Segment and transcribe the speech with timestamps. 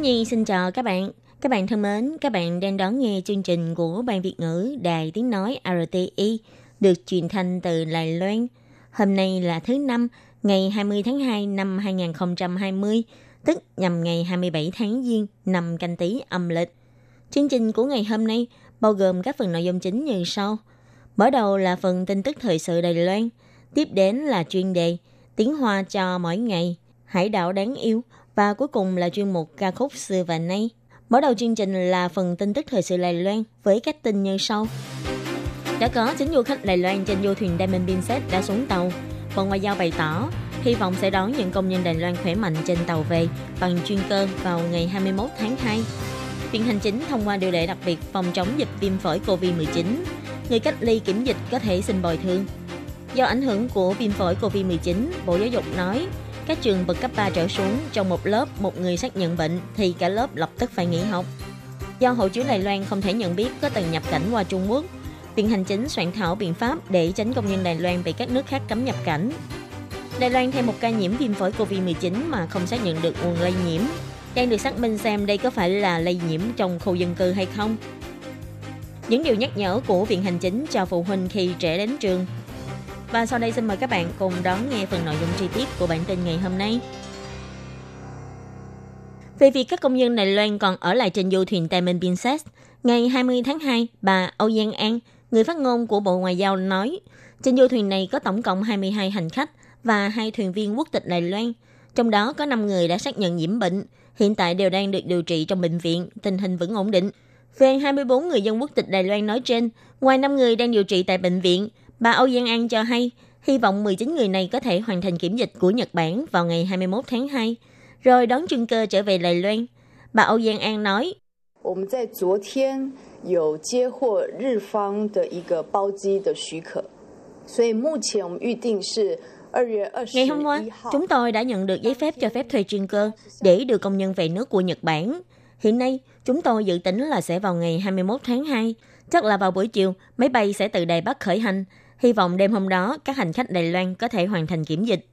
[0.00, 1.10] Nhi xin chào các bạn.
[1.40, 4.76] Các bạn thân mến, các bạn đang đón nghe chương trình của Ban Việt ngữ
[4.82, 6.38] Đài Tiếng Nói RTI
[6.80, 8.46] được truyền thanh từ Đài Loan.
[8.92, 10.08] Hôm nay là thứ năm,
[10.42, 13.02] ngày 20 tháng 2 năm 2020,
[13.44, 16.74] tức nhằm ngày 27 tháng Giêng năm canh tí âm lịch.
[17.30, 18.46] Chương trình của ngày hôm nay
[18.80, 20.56] bao gồm các phần nội dung chính như sau.
[21.16, 23.28] Mở đầu là phần tin tức thời sự Đài Loan,
[23.74, 24.96] tiếp đến là chuyên đề
[25.36, 28.02] Tiếng Hoa cho mỗi ngày, Hải đảo đáng yêu
[28.40, 30.70] và cuối cùng là chuyên mục ca khúc xưa và nay.
[31.08, 34.22] Mở đầu chương trình là phần tin tức thời sự Đài Loan với các tin
[34.22, 34.66] như sau.
[35.80, 38.92] Đã có chính du khách Đài Loan trên du thuyền Diamond Princess đã xuống tàu.
[39.36, 40.30] Bộ Ngoại giao bày tỏ
[40.62, 43.28] hy vọng sẽ đón những công nhân Đài Loan khỏe mạnh trên tàu về
[43.60, 45.80] bằng chuyên cơ vào ngày 21 tháng 2.
[46.52, 49.84] Viện Hành Chính thông qua điều lệ đặc biệt phòng chống dịch viêm phổi COVID-19.
[50.50, 52.44] Người cách ly kiểm dịch có thể xin bồi thường.
[53.14, 54.94] Do ảnh hưởng của viêm phổi COVID-19,
[55.26, 56.06] Bộ Giáo dục nói
[56.50, 59.60] các trường bậc cấp 3 trở xuống trong một lớp một người xác nhận bệnh
[59.76, 61.24] thì cả lớp lập tức phải nghỉ học.
[62.00, 64.70] Do hộ chiếu Đài Loan không thể nhận biết có từng nhập cảnh qua Trung
[64.70, 64.84] Quốc,
[65.36, 68.30] Viện Hành Chính soạn thảo biện pháp để tránh công nhân Đài Loan bị các
[68.30, 69.30] nước khác cấm nhập cảnh.
[70.18, 73.40] Đài Loan thêm một ca nhiễm viêm phổi COVID-19 mà không xác nhận được nguồn
[73.40, 73.82] lây nhiễm.
[74.34, 77.32] Đang được xác minh xem đây có phải là lây nhiễm trong khu dân cư
[77.32, 77.76] hay không.
[79.08, 82.26] Những điều nhắc nhở của Viện Hành Chính cho phụ huynh khi trẻ đến trường.
[83.12, 85.68] Và sau đây xin mời các bạn cùng đón nghe phần nội dung chi tiết
[85.78, 86.80] của bản tin ngày hôm nay.
[89.38, 92.46] Về việc các công dân Đài Loan còn ở lại trên du thuyền Diamond Princess,
[92.82, 94.98] ngày 20 tháng 2, bà Âu Giang An,
[95.30, 97.00] người phát ngôn của Bộ Ngoại giao nói,
[97.42, 99.50] trên du thuyền này có tổng cộng 22 hành khách
[99.84, 101.52] và hai thuyền viên quốc tịch Đài Loan,
[101.94, 103.84] trong đó có 5 người đã xác nhận nhiễm bệnh,
[104.16, 107.10] hiện tại đều đang được điều trị trong bệnh viện, tình hình vẫn ổn định.
[107.58, 109.68] Về 24 người dân quốc tịch Đài Loan nói trên,
[110.00, 111.68] ngoài 5 người đang điều trị tại bệnh viện,
[112.00, 113.10] Bà Âu Giang An cho hay,
[113.42, 116.46] hy vọng 19 người này có thể hoàn thành kiểm dịch của Nhật Bản vào
[116.46, 117.56] ngày 21 tháng 2,
[118.02, 119.66] rồi đón chuyên cơ trở về Đài Loan.
[120.12, 121.14] Bà Âu Giang An nói,
[130.14, 130.60] Ngày hôm qua,
[130.92, 133.10] chúng tôi đã nhận được giấy phép cho phép thuê chuyên cơ
[133.42, 135.20] để đưa công nhân về nước của Nhật Bản.
[135.58, 138.74] Hiện nay, chúng tôi dự tính là sẽ vào ngày 21 tháng 2,
[139.10, 141.64] chắc là vào buổi chiều, máy bay sẽ từ Đài Bắc khởi hành,
[142.00, 144.84] Hy vọng đêm hôm đó, các hành khách Đài Loan có thể hoàn thành kiểm
[144.84, 145.06] dịch.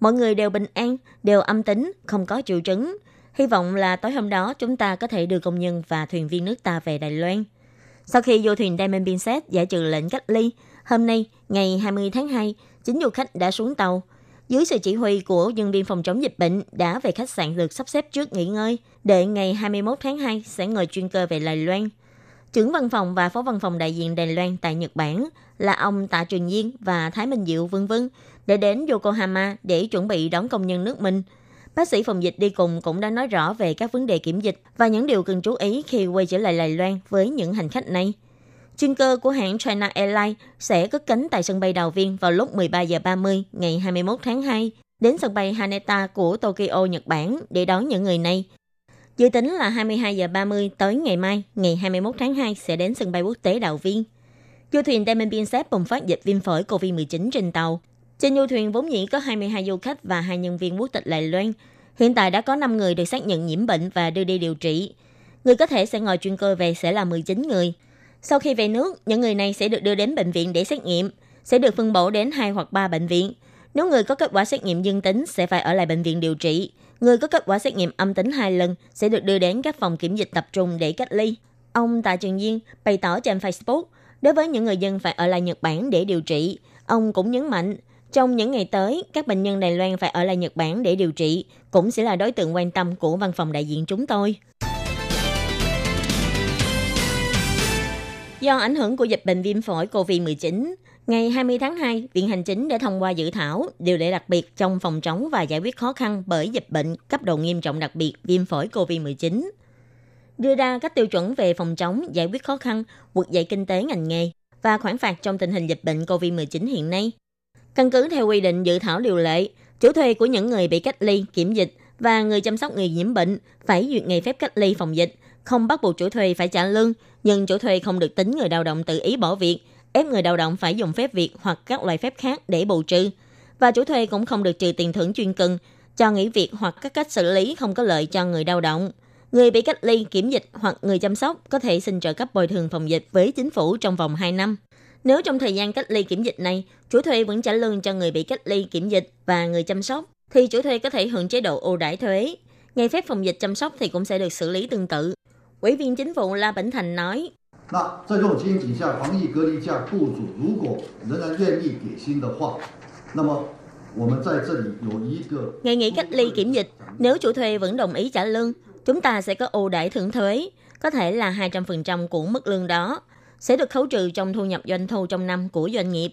[0.00, 2.96] Mọi người đều bình an, đều âm tính, không có triệu chứng.
[3.34, 6.28] Hy vọng là tối hôm đó chúng ta có thể đưa công nhân và thuyền
[6.28, 7.44] viên nước ta về Đài Loan.
[8.06, 10.50] Sau khi du thuyền Diamond Princess giải trừ lệnh cách ly,
[10.84, 12.54] hôm nay, ngày 20 tháng 2,
[12.84, 14.02] chính du khách đã xuống tàu.
[14.48, 17.56] Dưới sự chỉ huy của nhân viên phòng chống dịch bệnh đã về khách sạn
[17.56, 21.26] được sắp xếp trước nghỉ ngơi, để ngày 21 tháng 2 sẽ ngồi chuyên cơ
[21.26, 21.88] về Đài Loan.
[22.54, 25.28] Trưởng văn phòng và phó văn phòng đại diện Đài Loan tại Nhật Bản
[25.58, 28.08] là ông Tạ Trường Diên và Thái Minh Diệu vân vân
[28.46, 31.22] để đến Yokohama để chuẩn bị đón công nhân nước mình.
[31.74, 34.40] Bác sĩ phòng dịch đi cùng cũng đã nói rõ về các vấn đề kiểm
[34.40, 37.54] dịch và những điều cần chú ý khi quay trở lại Đài Loan với những
[37.54, 38.12] hành khách này.
[38.78, 42.32] Chuyên cơ của hãng China Airlines sẽ cất cánh tại sân bay Đào Viên vào
[42.32, 47.06] lúc 13 giờ 30 ngày 21 tháng 2 đến sân bay Haneda của Tokyo, Nhật
[47.06, 48.44] Bản để đón những người này.
[49.16, 52.94] Dự tính là 22 giờ 30 tới ngày mai, ngày 21 tháng 2 sẽ đến
[52.94, 54.04] sân bay quốc tế Đào Viên.
[54.72, 57.80] Du thuyền Diamond Princess bùng phát dịch viêm phổi COVID-19 trên tàu.
[58.18, 61.06] Trên du thuyền vốn dĩ có 22 du khách và hai nhân viên quốc tịch
[61.06, 61.52] Lài Loan.
[61.98, 64.54] Hiện tại đã có 5 người được xác nhận nhiễm bệnh và đưa đi điều
[64.54, 64.94] trị.
[65.44, 67.72] Người có thể sẽ ngồi chuyên cơ về sẽ là 19 người.
[68.22, 70.84] Sau khi về nước, những người này sẽ được đưa đến bệnh viện để xét
[70.84, 71.10] nghiệm,
[71.44, 73.32] sẽ được phân bổ đến 2 hoặc 3 bệnh viện.
[73.74, 76.20] Nếu người có kết quả xét nghiệm dương tính sẽ phải ở lại bệnh viện
[76.20, 76.70] điều trị.
[77.00, 79.78] Người có kết quả xét nghiệm âm tính hai lần sẽ được đưa đến các
[79.78, 81.36] phòng kiểm dịch tập trung để cách ly.
[81.72, 83.84] Ông Tạ Trường Diên bày tỏ trên Facebook,
[84.22, 87.30] đối với những người dân phải ở lại Nhật Bản để điều trị, ông cũng
[87.30, 87.76] nhấn mạnh,
[88.12, 90.94] trong những ngày tới, các bệnh nhân Đài Loan phải ở lại Nhật Bản để
[90.94, 94.06] điều trị, cũng sẽ là đối tượng quan tâm của văn phòng đại diện chúng
[94.06, 94.36] tôi.
[98.40, 100.74] Do ảnh hưởng của dịch bệnh viêm phổi COVID-19,
[101.06, 104.28] ngày 20 tháng 2, Viện Hành Chính đã thông qua dự thảo điều lệ đặc
[104.28, 107.60] biệt trong phòng chống và giải quyết khó khăn bởi dịch bệnh cấp độ nghiêm
[107.60, 109.50] trọng đặc biệt viêm phổi COVID-19.
[110.38, 112.84] Đưa ra các tiêu chuẩn về phòng chống, giải quyết khó khăn,
[113.14, 114.30] vực dậy kinh tế ngành nghề
[114.62, 117.12] và khoản phạt trong tình hình dịch bệnh COVID-19 hiện nay.
[117.74, 119.48] Căn cứ theo quy định dự thảo điều lệ,
[119.80, 122.88] chủ thuê của những người bị cách ly, kiểm dịch và người chăm sóc người
[122.88, 125.14] nhiễm bệnh phải duyệt ngày phép cách ly phòng dịch,
[125.44, 126.92] không bắt buộc chủ thuê phải trả lương,
[127.22, 129.60] nhưng chủ thuê không được tính người lao động tự ý bỏ việc,
[129.94, 132.82] ép người lao động phải dùng phép việc hoặc các loại phép khác để bù
[132.82, 133.10] trừ.
[133.58, 135.58] Và chủ thuê cũng không được trừ tiền thưởng chuyên cần,
[135.96, 138.90] cho nghỉ việc hoặc các cách xử lý không có lợi cho người lao động.
[139.32, 142.34] Người bị cách ly, kiểm dịch hoặc người chăm sóc có thể xin trợ cấp
[142.34, 144.56] bồi thường phòng dịch với chính phủ trong vòng 2 năm.
[145.04, 147.94] Nếu trong thời gian cách ly kiểm dịch này, chủ thuê vẫn trả lương cho
[147.94, 151.08] người bị cách ly kiểm dịch và người chăm sóc, thì chủ thuê có thể
[151.08, 152.34] hưởng chế độ ưu đãi thuế.
[152.74, 155.14] Ngày phép phòng dịch chăm sóc thì cũng sẽ được xử lý tương tự.
[155.60, 157.30] Ủy viên chính phủ La Bỉnh Thành nói,
[157.71, 160.77] 那在这种情景下，防疫隔离假，雇主如果
[161.07, 162.57] 仍然愿意给薪的话，
[163.13, 163.43] 那么
[163.95, 168.53] 我们在这里有一个 Ngày nghỉ cách ly kiểm dịch, nếu chủ thuê vẫn đồng ý trả lương,
[168.85, 172.67] chúng ta sẽ có ưu đãi thưởng thuế, có thể là 200% của mức lương
[172.67, 173.01] đó,
[173.39, 176.09] sẽ được khấu trừ trong thu nhập doanh thu trong năm của doanh nghiệp.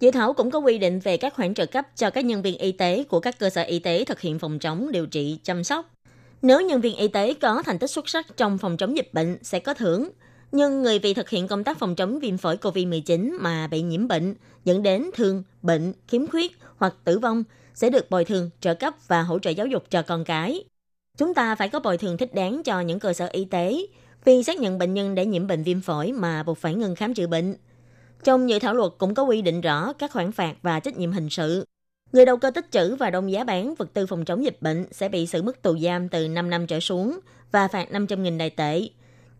[0.00, 2.58] Dự thảo cũng có quy định về các khoản trợ cấp cho các nhân viên
[2.58, 5.64] y tế của các cơ sở y tế thực hiện phòng chống, điều trị, chăm
[5.64, 5.90] sóc.
[6.42, 9.38] Nếu nhân viên y tế có thành tích xuất sắc trong phòng chống dịch bệnh
[9.42, 10.10] sẽ có thưởng,
[10.51, 14.07] nhưng người vì thực hiện công tác phòng chống viêm phổi COVID-19 mà bị nhiễm
[14.07, 14.35] bệnh
[14.65, 17.43] dẫn đến thương, bệnh, khiếm khuyết hoặc tử vong
[17.73, 20.63] sẽ được bồi thường, trợ cấp và hỗ trợ giáo dục cho con cái.
[21.17, 23.85] Chúng ta phải có bồi thường thích đáng cho những cơ sở y tế
[24.25, 27.13] vì xác nhận bệnh nhân đã nhiễm bệnh viêm phổi mà buộc phải ngừng khám
[27.13, 27.55] chữa bệnh.
[28.23, 31.11] Trong dự thảo luật cũng có quy định rõ các khoản phạt và trách nhiệm
[31.11, 31.65] hình sự.
[32.11, 34.85] Người đầu cơ tích trữ và đông giá bán vật tư phòng chống dịch bệnh
[34.91, 37.19] sẽ bị xử mức tù giam từ 5 năm trở xuống
[37.51, 38.89] và phạt 500.000 đài tệ.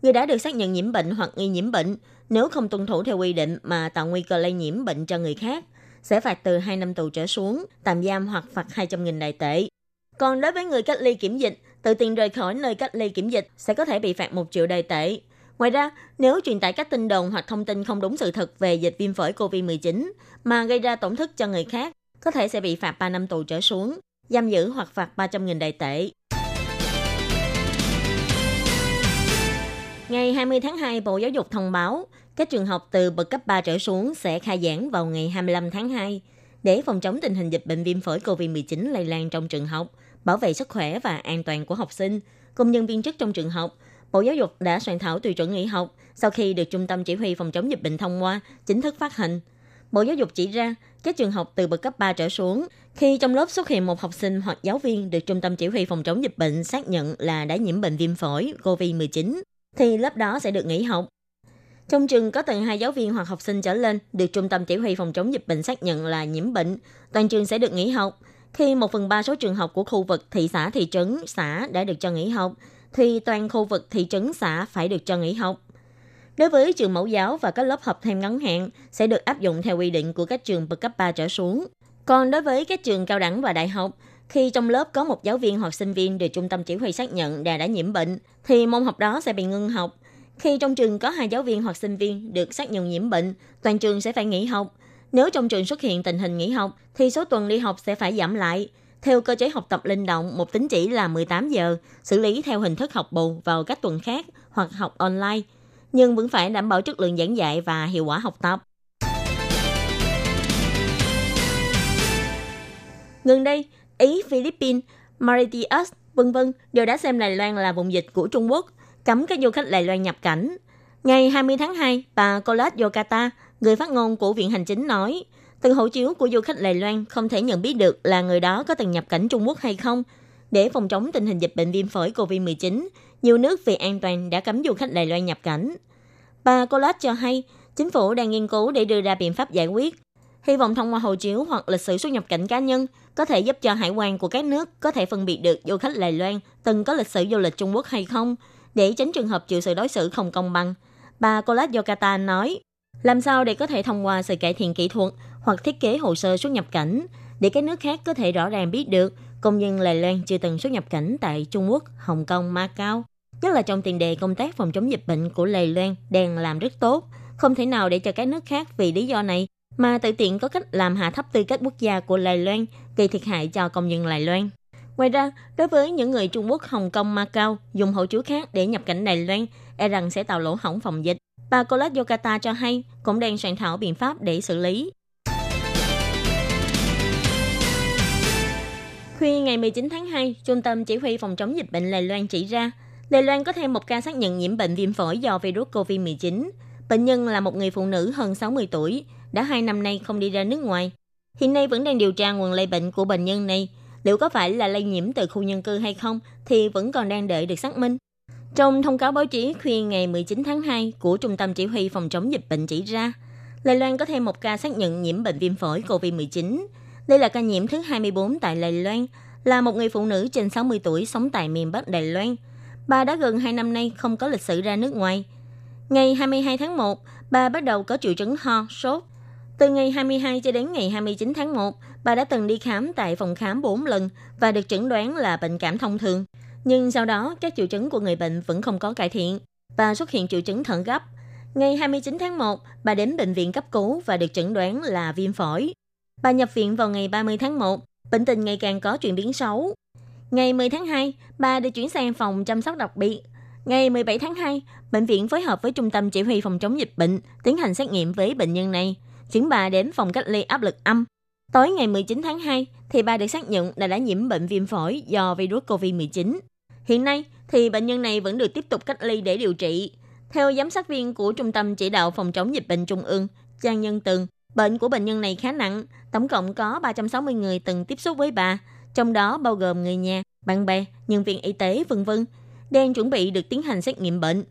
[0.02, 1.96] Người đã được xác nhận nhiễm bệnh hoặc nghi nhiễm bệnh
[2.28, 5.18] nếu không tuân thủ theo quy định mà tạo nguy cơ lây nhiễm bệnh cho
[5.18, 5.64] người khác
[6.02, 9.68] sẽ phạt từ 2 năm tù trở xuống, tạm giam hoặc phạt 200.000 đài tệ.
[10.18, 13.08] Còn đối với người cách ly kiểm dịch, tự tiền rời khỏi nơi cách ly
[13.08, 15.20] kiểm dịch sẽ có thể bị phạt 1 triệu đài tệ.
[15.58, 18.58] Ngoài ra, nếu truyền tải các tin đồn hoặc thông tin không đúng sự thật
[18.58, 20.12] về dịch viêm phổi COVID-19
[20.44, 23.26] mà gây ra tổn thất cho người khác, có thể sẽ bị phạt 3 năm
[23.26, 23.98] tù trở xuống,
[24.28, 26.10] giam giữ hoặc phạt 300.000 đài tệ.
[30.10, 33.46] Ngày 20 tháng 2, Bộ Giáo dục thông báo các trường học từ bậc cấp
[33.46, 36.20] 3 trở xuống sẽ khai giảng vào ngày 25 tháng 2
[36.62, 39.86] để phòng chống tình hình dịch bệnh viêm phổi COVID-19 lây lan trong trường học,
[40.24, 42.20] bảo vệ sức khỏe và an toàn của học sinh,
[42.54, 43.78] công nhân viên chức trong trường học.
[44.12, 47.04] Bộ Giáo dục đã soạn thảo tùy chuẩn nghỉ học sau khi được Trung tâm
[47.04, 49.40] Chỉ huy Phòng chống dịch bệnh thông qua, chính thức phát hành.
[49.92, 53.18] Bộ Giáo dục chỉ ra, các trường học từ bậc cấp 3 trở xuống, khi
[53.18, 55.84] trong lớp xuất hiện một học sinh hoặc giáo viên được Trung tâm Chỉ huy
[55.84, 59.40] Phòng chống dịch bệnh xác nhận là đã nhiễm bệnh viêm phổi COVID-19,
[59.76, 61.08] thì lớp đó sẽ được nghỉ học.
[61.88, 64.64] Trong trường có từ hai giáo viên hoặc học sinh trở lên được Trung tâm
[64.64, 66.78] Chỉ huy Phòng chống dịch bệnh xác nhận là nhiễm bệnh,
[67.12, 68.20] toàn trường sẽ được nghỉ học.
[68.52, 71.66] Khi một phần ba số trường học của khu vực thị xã, thị trấn, xã
[71.72, 72.52] đã được cho nghỉ học,
[72.92, 75.60] thì toàn khu vực thị trấn, xã phải được cho nghỉ học.
[76.36, 79.40] Đối với trường mẫu giáo và các lớp học thêm ngắn hạn sẽ được áp
[79.40, 81.66] dụng theo quy định của các trường bậc cấp 3 trở xuống.
[82.04, 83.90] Còn đối với các trường cao đẳng và đại học,
[84.30, 86.92] khi trong lớp có một giáo viên hoặc sinh viên được trung tâm chỉ huy
[86.92, 89.96] xác nhận đã đã nhiễm bệnh, thì môn học đó sẽ bị ngưng học.
[90.38, 93.34] Khi trong trường có hai giáo viên hoặc sinh viên được xác nhận nhiễm bệnh,
[93.62, 94.74] toàn trường sẽ phải nghỉ học.
[95.12, 97.94] Nếu trong trường xuất hiện tình hình nghỉ học, thì số tuần đi học sẽ
[97.94, 98.68] phải giảm lại.
[99.02, 102.42] Theo cơ chế học tập linh động, một tín chỉ là 18 giờ, xử lý
[102.42, 105.40] theo hình thức học bù vào các tuần khác hoặc học online,
[105.92, 108.62] nhưng vẫn phải đảm bảo chất lượng giảng dạy và hiệu quả học tập.
[113.24, 113.64] Ngừng đây,
[114.00, 114.82] Ý, Philippines,
[115.18, 118.66] Mauritius, vân vân đều đã xem Đài Loan là vùng dịch của Trung Quốc,
[119.04, 120.56] cấm các du khách Đài Loan nhập cảnh.
[121.04, 125.24] Ngày 20 tháng 2, bà Colette Yokata, người phát ngôn của Viện Hành Chính nói,
[125.60, 128.40] từ hộ chiếu của du khách Đài Loan không thể nhận biết được là người
[128.40, 130.02] đó có từng nhập cảnh Trung Quốc hay không.
[130.50, 132.88] Để phòng chống tình hình dịch bệnh viêm phổi COVID-19,
[133.22, 135.74] nhiều nước vì an toàn đã cấm du khách Đài Loan nhập cảnh.
[136.44, 137.42] Bà Colette cho hay,
[137.76, 139.94] chính phủ đang nghiên cứu để đưa ra biện pháp giải quyết.
[140.42, 143.24] Hy vọng thông qua hộ chiếu hoặc lịch sử xuất nhập cảnh cá nhân có
[143.24, 145.98] thể giúp cho hải quan của các nước có thể phân biệt được du khách
[145.98, 148.36] Đài Loan từng có lịch sử du lịch Trung Quốc hay không,
[148.74, 150.74] để tránh trường hợp chịu sự đối xử không công bằng.
[151.20, 152.58] Bà Colas Yokata nói,
[153.02, 155.96] làm sao để có thể thông qua sự cải thiện kỹ thuật hoặc thiết kế
[155.96, 157.06] hồ sơ xuất nhập cảnh
[157.40, 160.38] để các nước khác có thể rõ ràng biết được công dân Đài Loan chưa
[160.38, 163.04] từng xuất nhập cảnh tại Trung Quốc, Hồng Kông, Macau.
[163.42, 166.38] Nhất là trong tiền đề công tác phòng chống dịch bệnh của Đài Loan đang
[166.38, 169.46] làm rất tốt, không thể nào để cho các nước khác vì lý do này
[169.76, 172.64] mà tự tiện có cách làm hạ thấp tư cách quốc gia của Đài Loan,
[172.96, 174.50] gây thiệt hại cho công dân Đài Loan.
[174.96, 178.48] Ngoài ra, đối với những người Trung Quốc, Hồng Kông, Macau dùng hộ chiếu khác
[178.52, 179.46] để nhập cảnh Đài Loan,
[179.76, 181.16] e rằng sẽ tạo lỗ hổng phòng dịch.
[181.50, 184.90] Bà Colette Yokata cho hay cũng đang soạn thảo biện pháp để xử lý.
[189.18, 192.26] Khuya ngày 19 tháng 2, Trung tâm Chỉ huy Phòng chống dịch bệnh Đài Loan
[192.26, 192.70] chỉ ra,
[193.10, 196.50] Đài Loan có thêm một ca xác nhận nhiễm bệnh viêm phổi do virus COVID-19.
[196.88, 200.18] Bệnh nhân là một người phụ nữ hơn 60 tuổi, đã hai năm nay không
[200.18, 200.92] đi ra nước ngoài.
[201.40, 203.68] Hiện nay vẫn đang điều tra nguồn lây bệnh của bệnh nhân này.
[204.04, 207.08] liệu có phải là lây nhiễm từ khu nhân cư hay không thì vẫn còn
[207.08, 207.96] đang đợi được xác minh.
[208.54, 211.88] Trong thông cáo báo chí khuyên ngày 19 tháng 2 của Trung tâm Chỉ huy
[211.88, 213.12] Phòng chống dịch bệnh chỉ ra,
[213.64, 216.66] Lai Loan có thêm một ca xác nhận nhiễm bệnh viêm phổi COVID-19.
[217.08, 219.06] Đây là ca nhiễm thứ 24 tại Lai Loan,
[219.44, 222.36] là một người phụ nữ trên 60 tuổi sống tại miền Bắc Đài Loan.
[222.88, 225.24] Bà đã gần 2 năm nay không có lịch sử ra nước ngoài.
[225.88, 229.02] Ngày 22 tháng 1, bà bắt đầu có triệu chứng ho, sốt.
[229.60, 231.74] Từ ngày 22 cho đến ngày 29 tháng 1,
[232.04, 234.08] bà đã từng đi khám tại phòng khám 4 lần
[234.40, 236.24] và được chẩn đoán là bệnh cảm thông thường.
[236.64, 239.38] Nhưng sau đó, các triệu chứng của người bệnh vẫn không có cải thiện.
[239.76, 241.02] Bà xuất hiện triệu chứng thận gấp.
[241.54, 245.12] Ngày 29 tháng 1, bà đến bệnh viện cấp cứu và được chẩn đoán là
[245.12, 245.72] viêm phổi.
[246.22, 249.32] Bà nhập viện vào ngày 30 tháng 1, bệnh tình ngày càng có chuyển biến
[249.32, 249.74] xấu.
[250.30, 253.20] Ngày 10 tháng 2, bà được chuyển sang phòng chăm sóc đặc biệt.
[253.64, 254.62] Ngày 17 tháng 2,
[254.92, 257.74] bệnh viện phối hợp với Trung tâm Chỉ huy Phòng chống dịch bệnh tiến hành
[257.74, 258.96] xét nghiệm với bệnh nhân này,
[259.32, 261.04] chuyển bà đến phòng cách ly áp lực âm.
[261.52, 264.66] Tối ngày 19 tháng 2, thì bà được xác nhận là đã nhiễm bệnh viêm
[264.66, 266.38] phổi do virus COVID-19.
[266.84, 269.92] Hiện nay, thì bệnh nhân này vẫn được tiếp tục cách ly để điều trị.
[270.32, 273.26] Theo giám sát viên của Trung tâm Chỉ đạo Phòng chống dịch bệnh Trung ương,
[273.62, 277.58] Trang Nhân Tường, bệnh của bệnh nhân này khá nặng, tổng cộng có 360 người
[277.58, 278.58] từng tiếp xúc với bà,
[278.94, 282.26] trong đó bao gồm người nhà, bạn bè, nhân viên y tế, vân vân,
[282.70, 284.44] đang chuẩn bị được tiến hành xét nghiệm bệnh.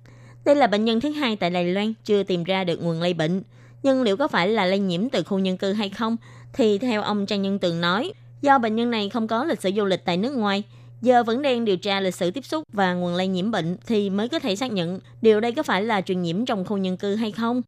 [0.45, 3.13] Đây là bệnh nhân thứ hai tại Đài Loan chưa tìm ra được nguồn lây
[3.13, 3.43] bệnh.
[3.83, 6.17] Nhưng liệu có phải là lây nhiễm từ khu nhân cư hay không?
[6.53, 9.71] Thì theo ông Trang Nhân Tường nói, do bệnh nhân này không có lịch sử
[9.75, 10.63] du lịch tại nước ngoài,
[11.01, 14.09] giờ vẫn đang điều tra lịch sử tiếp xúc và nguồn lây nhiễm bệnh thì
[14.09, 16.97] mới có thể xác nhận điều đây có phải là truyền nhiễm trong khu nhân
[16.97, 17.61] cư hay không.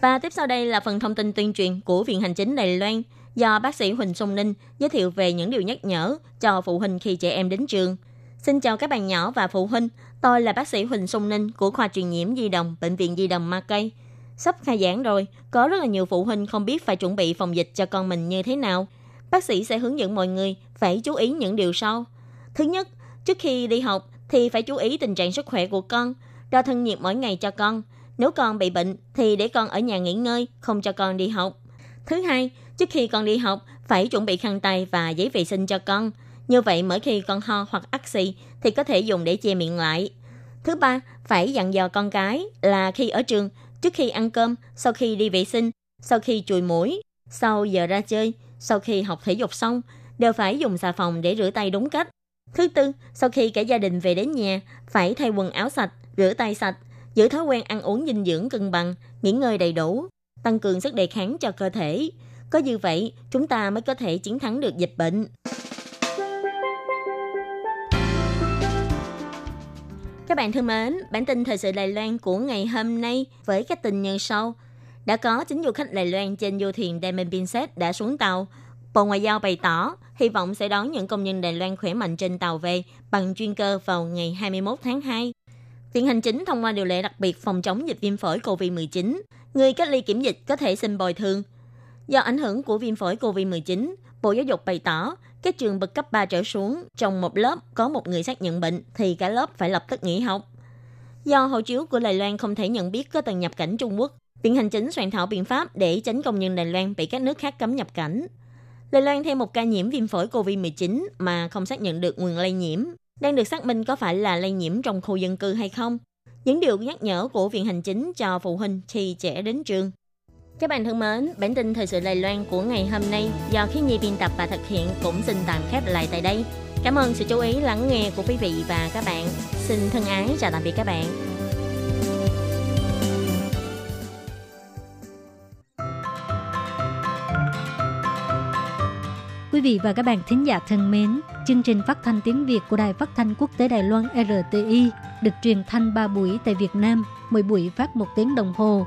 [0.00, 2.78] Và tiếp sau đây là phần thông tin tuyên truyền của Viện Hành Chính Đài
[2.78, 3.02] Loan
[3.34, 6.78] do bác sĩ Huỳnh Xuân Ninh giới thiệu về những điều nhắc nhở cho phụ
[6.78, 7.96] huynh khi trẻ em đến trường.
[8.38, 9.88] Xin chào các bạn nhỏ và phụ huynh,
[10.22, 13.16] tôi là bác sĩ Huỳnh Xuân Ninh của khoa truyền nhiễm di đồng Bệnh viện
[13.16, 13.90] Di đồng Ma Cây.
[14.36, 17.34] Sắp khai giảng rồi, có rất là nhiều phụ huynh không biết phải chuẩn bị
[17.34, 18.86] phòng dịch cho con mình như thế nào.
[19.30, 22.04] Bác sĩ sẽ hướng dẫn mọi người phải chú ý những điều sau.
[22.54, 22.88] Thứ nhất,
[23.24, 26.14] trước khi đi học thì phải chú ý tình trạng sức khỏe của con,
[26.50, 27.82] đo thân nhiệt mỗi ngày cho con.
[28.18, 31.28] Nếu con bị bệnh thì để con ở nhà nghỉ ngơi, không cho con đi
[31.28, 31.58] học.
[32.06, 35.44] Thứ hai, trước khi con đi học, phải chuẩn bị khăn tay và giấy vệ
[35.44, 36.10] sinh cho con.
[36.48, 39.54] Như vậy mỗi khi con ho hoặc ắc xì thì có thể dùng để che
[39.54, 40.10] miệng lại.
[40.64, 43.48] Thứ ba, phải dặn dò con cái là khi ở trường,
[43.82, 45.70] trước khi ăn cơm, sau khi đi vệ sinh,
[46.02, 49.82] sau khi chùi mũi, sau giờ ra chơi, sau khi học thể dục xong,
[50.18, 52.08] đều phải dùng xà phòng để rửa tay đúng cách.
[52.54, 55.92] Thứ tư, sau khi cả gia đình về đến nhà, phải thay quần áo sạch,
[56.16, 56.76] rửa tay sạch,
[57.14, 60.06] giữ thói quen ăn uống dinh dưỡng cân bằng, nghỉ ngơi đầy đủ,
[60.42, 62.10] tăng cường sức đề kháng cho cơ thể.
[62.50, 65.26] Có như vậy, chúng ta mới có thể chiến thắng được dịch bệnh.
[70.26, 73.64] Các bạn thân mến, bản tin thời sự Đài Loan của ngày hôm nay với
[73.64, 74.54] các tin như sau.
[75.06, 78.46] Đã có chính du khách Đài Loan trên du thuyền Diamond Princess đã xuống tàu.
[78.94, 81.94] Bộ Ngoại giao bày tỏ hy vọng sẽ đón những công nhân Đài Loan khỏe
[81.94, 85.32] mạnh trên tàu về bằng chuyên cơ vào ngày 21 tháng 2.
[85.92, 89.20] Viện hành chính thông qua điều lệ đặc biệt phòng chống dịch viêm phổi COVID-19.
[89.54, 91.42] Người cách ly kiểm dịch có thể xin bồi thường.
[92.08, 95.94] Do ảnh hưởng của viêm phổi COVID-19, Bộ Giáo dục bày tỏ các trường bậc
[95.94, 99.28] cấp 3 trở xuống trong một lớp có một người xác nhận bệnh thì cả
[99.28, 100.48] lớp phải lập tức nghỉ học.
[101.24, 104.00] Do hộ chiếu của Đài Loan không thể nhận biết có từng nhập cảnh Trung
[104.00, 107.06] Quốc, Viện Hành chính soạn thảo biện pháp để tránh công nhân Đài Loan bị
[107.06, 108.26] các nước khác cấm nhập cảnh.
[108.92, 112.36] Đài Loan thêm một ca nhiễm viêm phổi COVID-19 mà không xác nhận được nguồn
[112.36, 112.84] lây nhiễm,
[113.20, 115.98] đang được xác minh có phải là lây nhiễm trong khu dân cư hay không.
[116.44, 119.90] Những điều nhắc nhở của Viện Hành chính cho phụ huynh khi trẻ đến trường.
[120.62, 123.66] Các bạn thân mến, bản tin thời sự Đài Loan của ngày hôm nay do
[123.66, 126.44] Khí Nhi biên tập và thực hiện cũng xin tạm khép lại tại đây.
[126.84, 129.26] Cảm ơn sự chú ý lắng nghe của quý vị và các bạn.
[129.52, 131.04] Xin thân ái chào tạm biệt các bạn.
[139.52, 142.60] Quý vị và các bạn thính giả thân mến, chương trình phát thanh tiếng Việt
[142.70, 144.90] của Đài Phát thanh Quốc tế Đài Loan RTI
[145.22, 148.86] được truyền thanh 3 buổi tại Việt Nam, mỗi buổi phát 1 tiếng đồng hồ.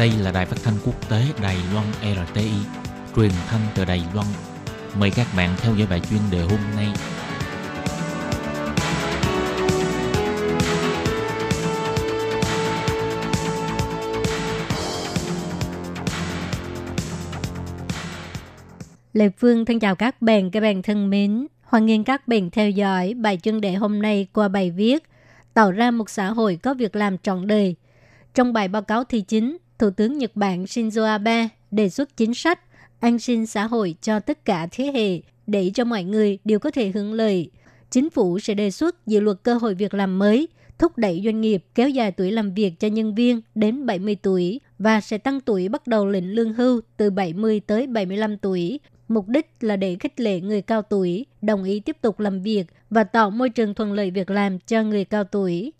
[0.00, 2.50] Đây là đài phát thanh quốc tế Đài Loan RTI,
[3.16, 4.26] truyền thanh từ Đài Loan.
[4.98, 6.86] Mời các bạn theo dõi bài chuyên đề hôm nay.
[19.12, 21.46] Lê Phương thân chào các bạn, các bạn thân mến.
[21.62, 25.02] Hoan nghênh các bạn theo dõi bài chuyên đề hôm nay qua bài viết
[25.54, 27.76] Tạo ra một xã hội có việc làm trọn đời.
[28.34, 32.34] Trong bài báo cáo thi chính, Thủ tướng Nhật Bản Shinzo Abe đề xuất chính
[32.34, 32.60] sách
[33.00, 36.70] an sinh xã hội cho tất cả thế hệ để cho mọi người đều có
[36.70, 37.50] thể hưởng lợi.
[37.90, 41.40] Chính phủ sẽ đề xuất dự luật cơ hội việc làm mới, thúc đẩy doanh
[41.40, 45.40] nghiệp kéo dài tuổi làm việc cho nhân viên đến 70 tuổi và sẽ tăng
[45.40, 48.80] tuổi bắt đầu lĩnh lương hưu từ 70 tới 75 tuổi.
[49.08, 52.64] Mục đích là để khích lệ người cao tuổi đồng ý tiếp tục làm việc
[52.90, 55.72] và tạo môi trường thuận lợi việc làm cho người cao tuổi.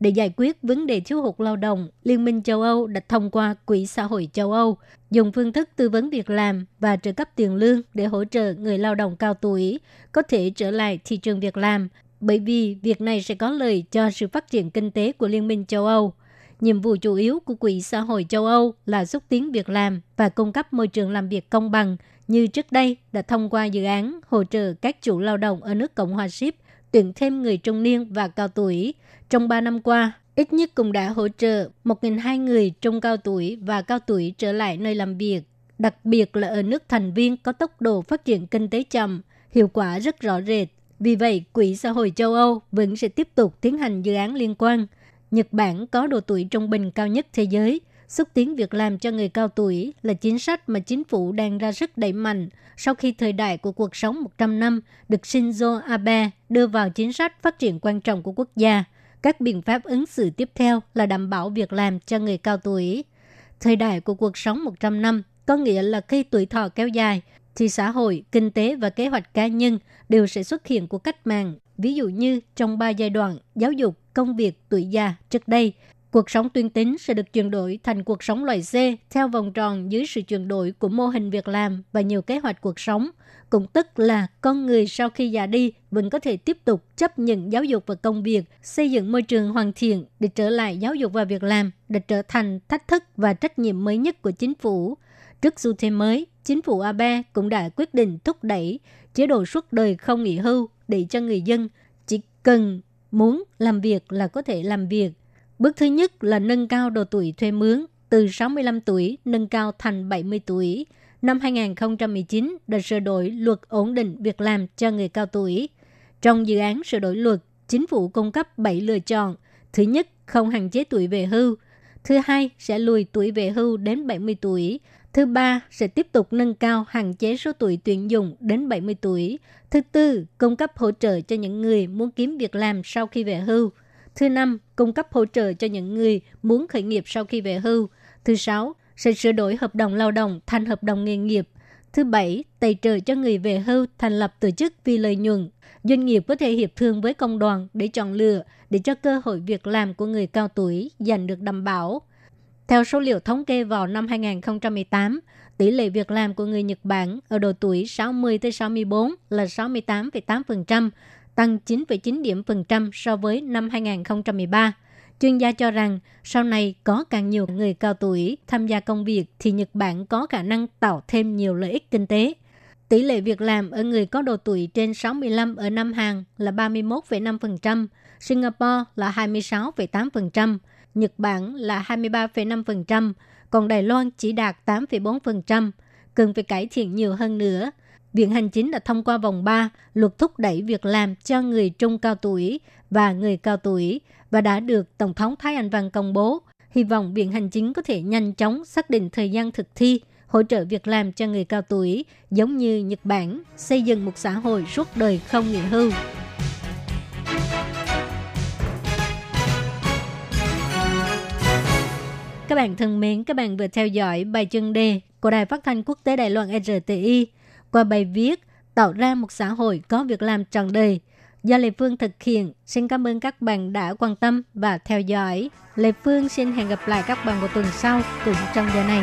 [0.00, 3.30] Để giải quyết vấn đề thiếu hụt lao động, Liên minh châu Âu đã thông
[3.30, 4.76] qua Quỹ xã hội châu Âu,
[5.10, 8.54] dùng phương thức tư vấn việc làm và trợ cấp tiền lương để hỗ trợ
[8.54, 9.80] người lao động cao tuổi
[10.12, 11.88] có thể trở lại thị trường việc làm,
[12.20, 15.48] bởi vì việc này sẽ có lợi cho sự phát triển kinh tế của Liên
[15.48, 16.12] minh châu Âu.
[16.60, 20.00] Nhiệm vụ chủ yếu của Quỹ xã hội châu Âu là xúc tiến việc làm
[20.16, 21.96] và cung cấp môi trường làm việc công bằng,
[22.28, 25.74] như trước đây đã thông qua dự án hỗ trợ các chủ lao động ở
[25.74, 26.54] nước Cộng hòa Ship
[26.90, 28.94] tuyển thêm người trung niên và cao tuổi.
[29.30, 33.58] Trong 3 năm qua, ít nhất cũng đã hỗ trợ 1.200 người trong cao tuổi
[33.62, 35.42] và cao tuổi trở lại nơi làm việc,
[35.78, 39.22] đặc biệt là ở nước thành viên có tốc độ phát triển kinh tế chậm,
[39.50, 40.68] hiệu quả rất rõ rệt.
[41.00, 44.34] Vì vậy, Quỹ xã hội châu Âu vẫn sẽ tiếp tục tiến hành dự án
[44.34, 44.86] liên quan.
[45.30, 48.98] Nhật Bản có độ tuổi trung bình cao nhất thế giới– xúc tiến việc làm
[48.98, 52.48] cho người cao tuổi là chính sách mà chính phủ đang ra sức đẩy mạnh
[52.76, 57.12] sau khi thời đại của cuộc sống 100 năm được Shinzo Abe đưa vào chính
[57.12, 58.84] sách phát triển quan trọng của quốc gia.
[59.22, 62.56] Các biện pháp ứng xử tiếp theo là đảm bảo việc làm cho người cao
[62.56, 63.04] tuổi.
[63.60, 67.22] Thời đại của cuộc sống 100 năm có nghĩa là khi tuổi thọ kéo dài,
[67.56, 70.98] thì xã hội, kinh tế và kế hoạch cá nhân đều sẽ xuất hiện của
[70.98, 71.54] cách mạng.
[71.78, 75.72] Ví dụ như trong ba giai đoạn giáo dục, công việc, tuổi già trước đây,
[76.10, 78.74] Cuộc sống tuyên tính sẽ được chuyển đổi thành cuộc sống loài C
[79.10, 82.38] theo vòng tròn dưới sự chuyển đổi của mô hình việc làm và nhiều kế
[82.38, 83.10] hoạch cuộc sống.
[83.50, 87.18] Cũng tức là con người sau khi già đi vẫn có thể tiếp tục chấp
[87.18, 90.78] nhận giáo dục và công việc, xây dựng môi trường hoàn thiện để trở lại
[90.78, 94.22] giáo dục và việc làm để trở thành thách thức và trách nhiệm mới nhất
[94.22, 94.96] của chính phủ.
[95.42, 98.80] Trước xu thế mới, chính phủ Abe cũng đã quyết định thúc đẩy
[99.14, 101.68] chế độ suốt đời không nghỉ hưu để cho người dân
[102.06, 105.12] chỉ cần muốn làm việc là có thể làm việc–
[105.58, 109.72] Bước thứ nhất là nâng cao độ tuổi thuê mướn từ 65 tuổi nâng cao
[109.78, 110.86] thành 70 tuổi.
[111.22, 115.68] Năm 2019 đã sửa đổi luật ổn định việc làm cho người cao tuổi.
[116.22, 119.36] Trong dự án sửa đổi luật, chính phủ cung cấp 7 lựa chọn.
[119.72, 121.56] Thứ nhất, không hạn chế tuổi về hưu.
[122.04, 124.80] Thứ hai, sẽ lùi tuổi về hưu đến 70 tuổi.
[125.12, 128.94] Thứ ba, sẽ tiếp tục nâng cao hạn chế số tuổi tuyển dụng đến 70
[129.00, 129.38] tuổi.
[129.70, 133.24] Thứ tư, cung cấp hỗ trợ cho những người muốn kiếm việc làm sau khi
[133.24, 133.70] về hưu.
[134.16, 137.58] Thứ năm, cung cấp hỗ trợ cho những người muốn khởi nghiệp sau khi về
[137.58, 137.88] hưu.
[138.24, 141.48] Thứ sáu, sẽ sửa đổi hợp đồng lao động thành hợp đồng nghề nghiệp.
[141.92, 145.50] Thứ bảy, tài trợ cho người về hưu thành lập tổ chức vì lợi nhuận.
[145.84, 149.20] Doanh nghiệp có thể hiệp thương với công đoàn để chọn lựa để cho cơ
[149.24, 152.02] hội việc làm của người cao tuổi dành được đảm bảo.
[152.66, 155.20] Theo số liệu thống kê vào năm 2018,
[155.58, 159.44] tỷ lệ việc làm của người Nhật Bản ở độ tuổi 60 tới 64 là
[159.44, 160.90] 68,8%,
[161.36, 164.72] tăng 9,9 điểm phần trăm so với năm 2013.
[165.20, 169.04] Chuyên gia cho rằng sau này có càng nhiều người cao tuổi tham gia công
[169.04, 172.32] việc thì Nhật Bản có khả năng tạo thêm nhiều lợi ích kinh tế.
[172.88, 176.50] Tỷ lệ việc làm ở người có độ tuổi trên 65 ở Nam Hàn là
[176.50, 177.86] 31,5%,
[178.20, 180.58] Singapore là 26,8%,
[180.94, 183.12] Nhật Bản là 23,5%,
[183.50, 185.70] còn Đài Loan chỉ đạt 8,4%,
[186.14, 187.70] cần phải cải thiện nhiều hơn nữa–
[188.12, 191.70] Viện Hành Chính đã thông qua vòng 3 luật thúc đẩy việc làm cho người
[191.70, 195.90] trung cao tuổi và người cao tuổi và đã được Tổng thống Thái Anh Văn
[195.90, 196.38] công bố.
[196.70, 200.00] Hy vọng Viện Hành Chính có thể nhanh chóng xác định thời gian thực thi,
[200.26, 204.18] hỗ trợ việc làm cho người cao tuổi, giống như Nhật Bản, xây dựng một
[204.18, 205.90] xã hội suốt đời không nghỉ hưu.
[212.48, 215.64] Các bạn thân mến, các bạn vừa theo dõi bài chân đề của Đài Phát
[215.64, 217.26] thanh Quốc tế Đài Loan RTI
[217.72, 218.40] qua bài viết
[218.74, 221.00] tạo ra một xã hội có việc làm trọn đời
[221.44, 222.52] do Lê Phương thực hiện.
[222.66, 225.50] Xin cảm ơn các bạn đã quan tâm và theo dõi.
[225.76, 229.02] Lê Phương xin hẹn gặp lại các bạn vào tuần sau cùng trong giờ này.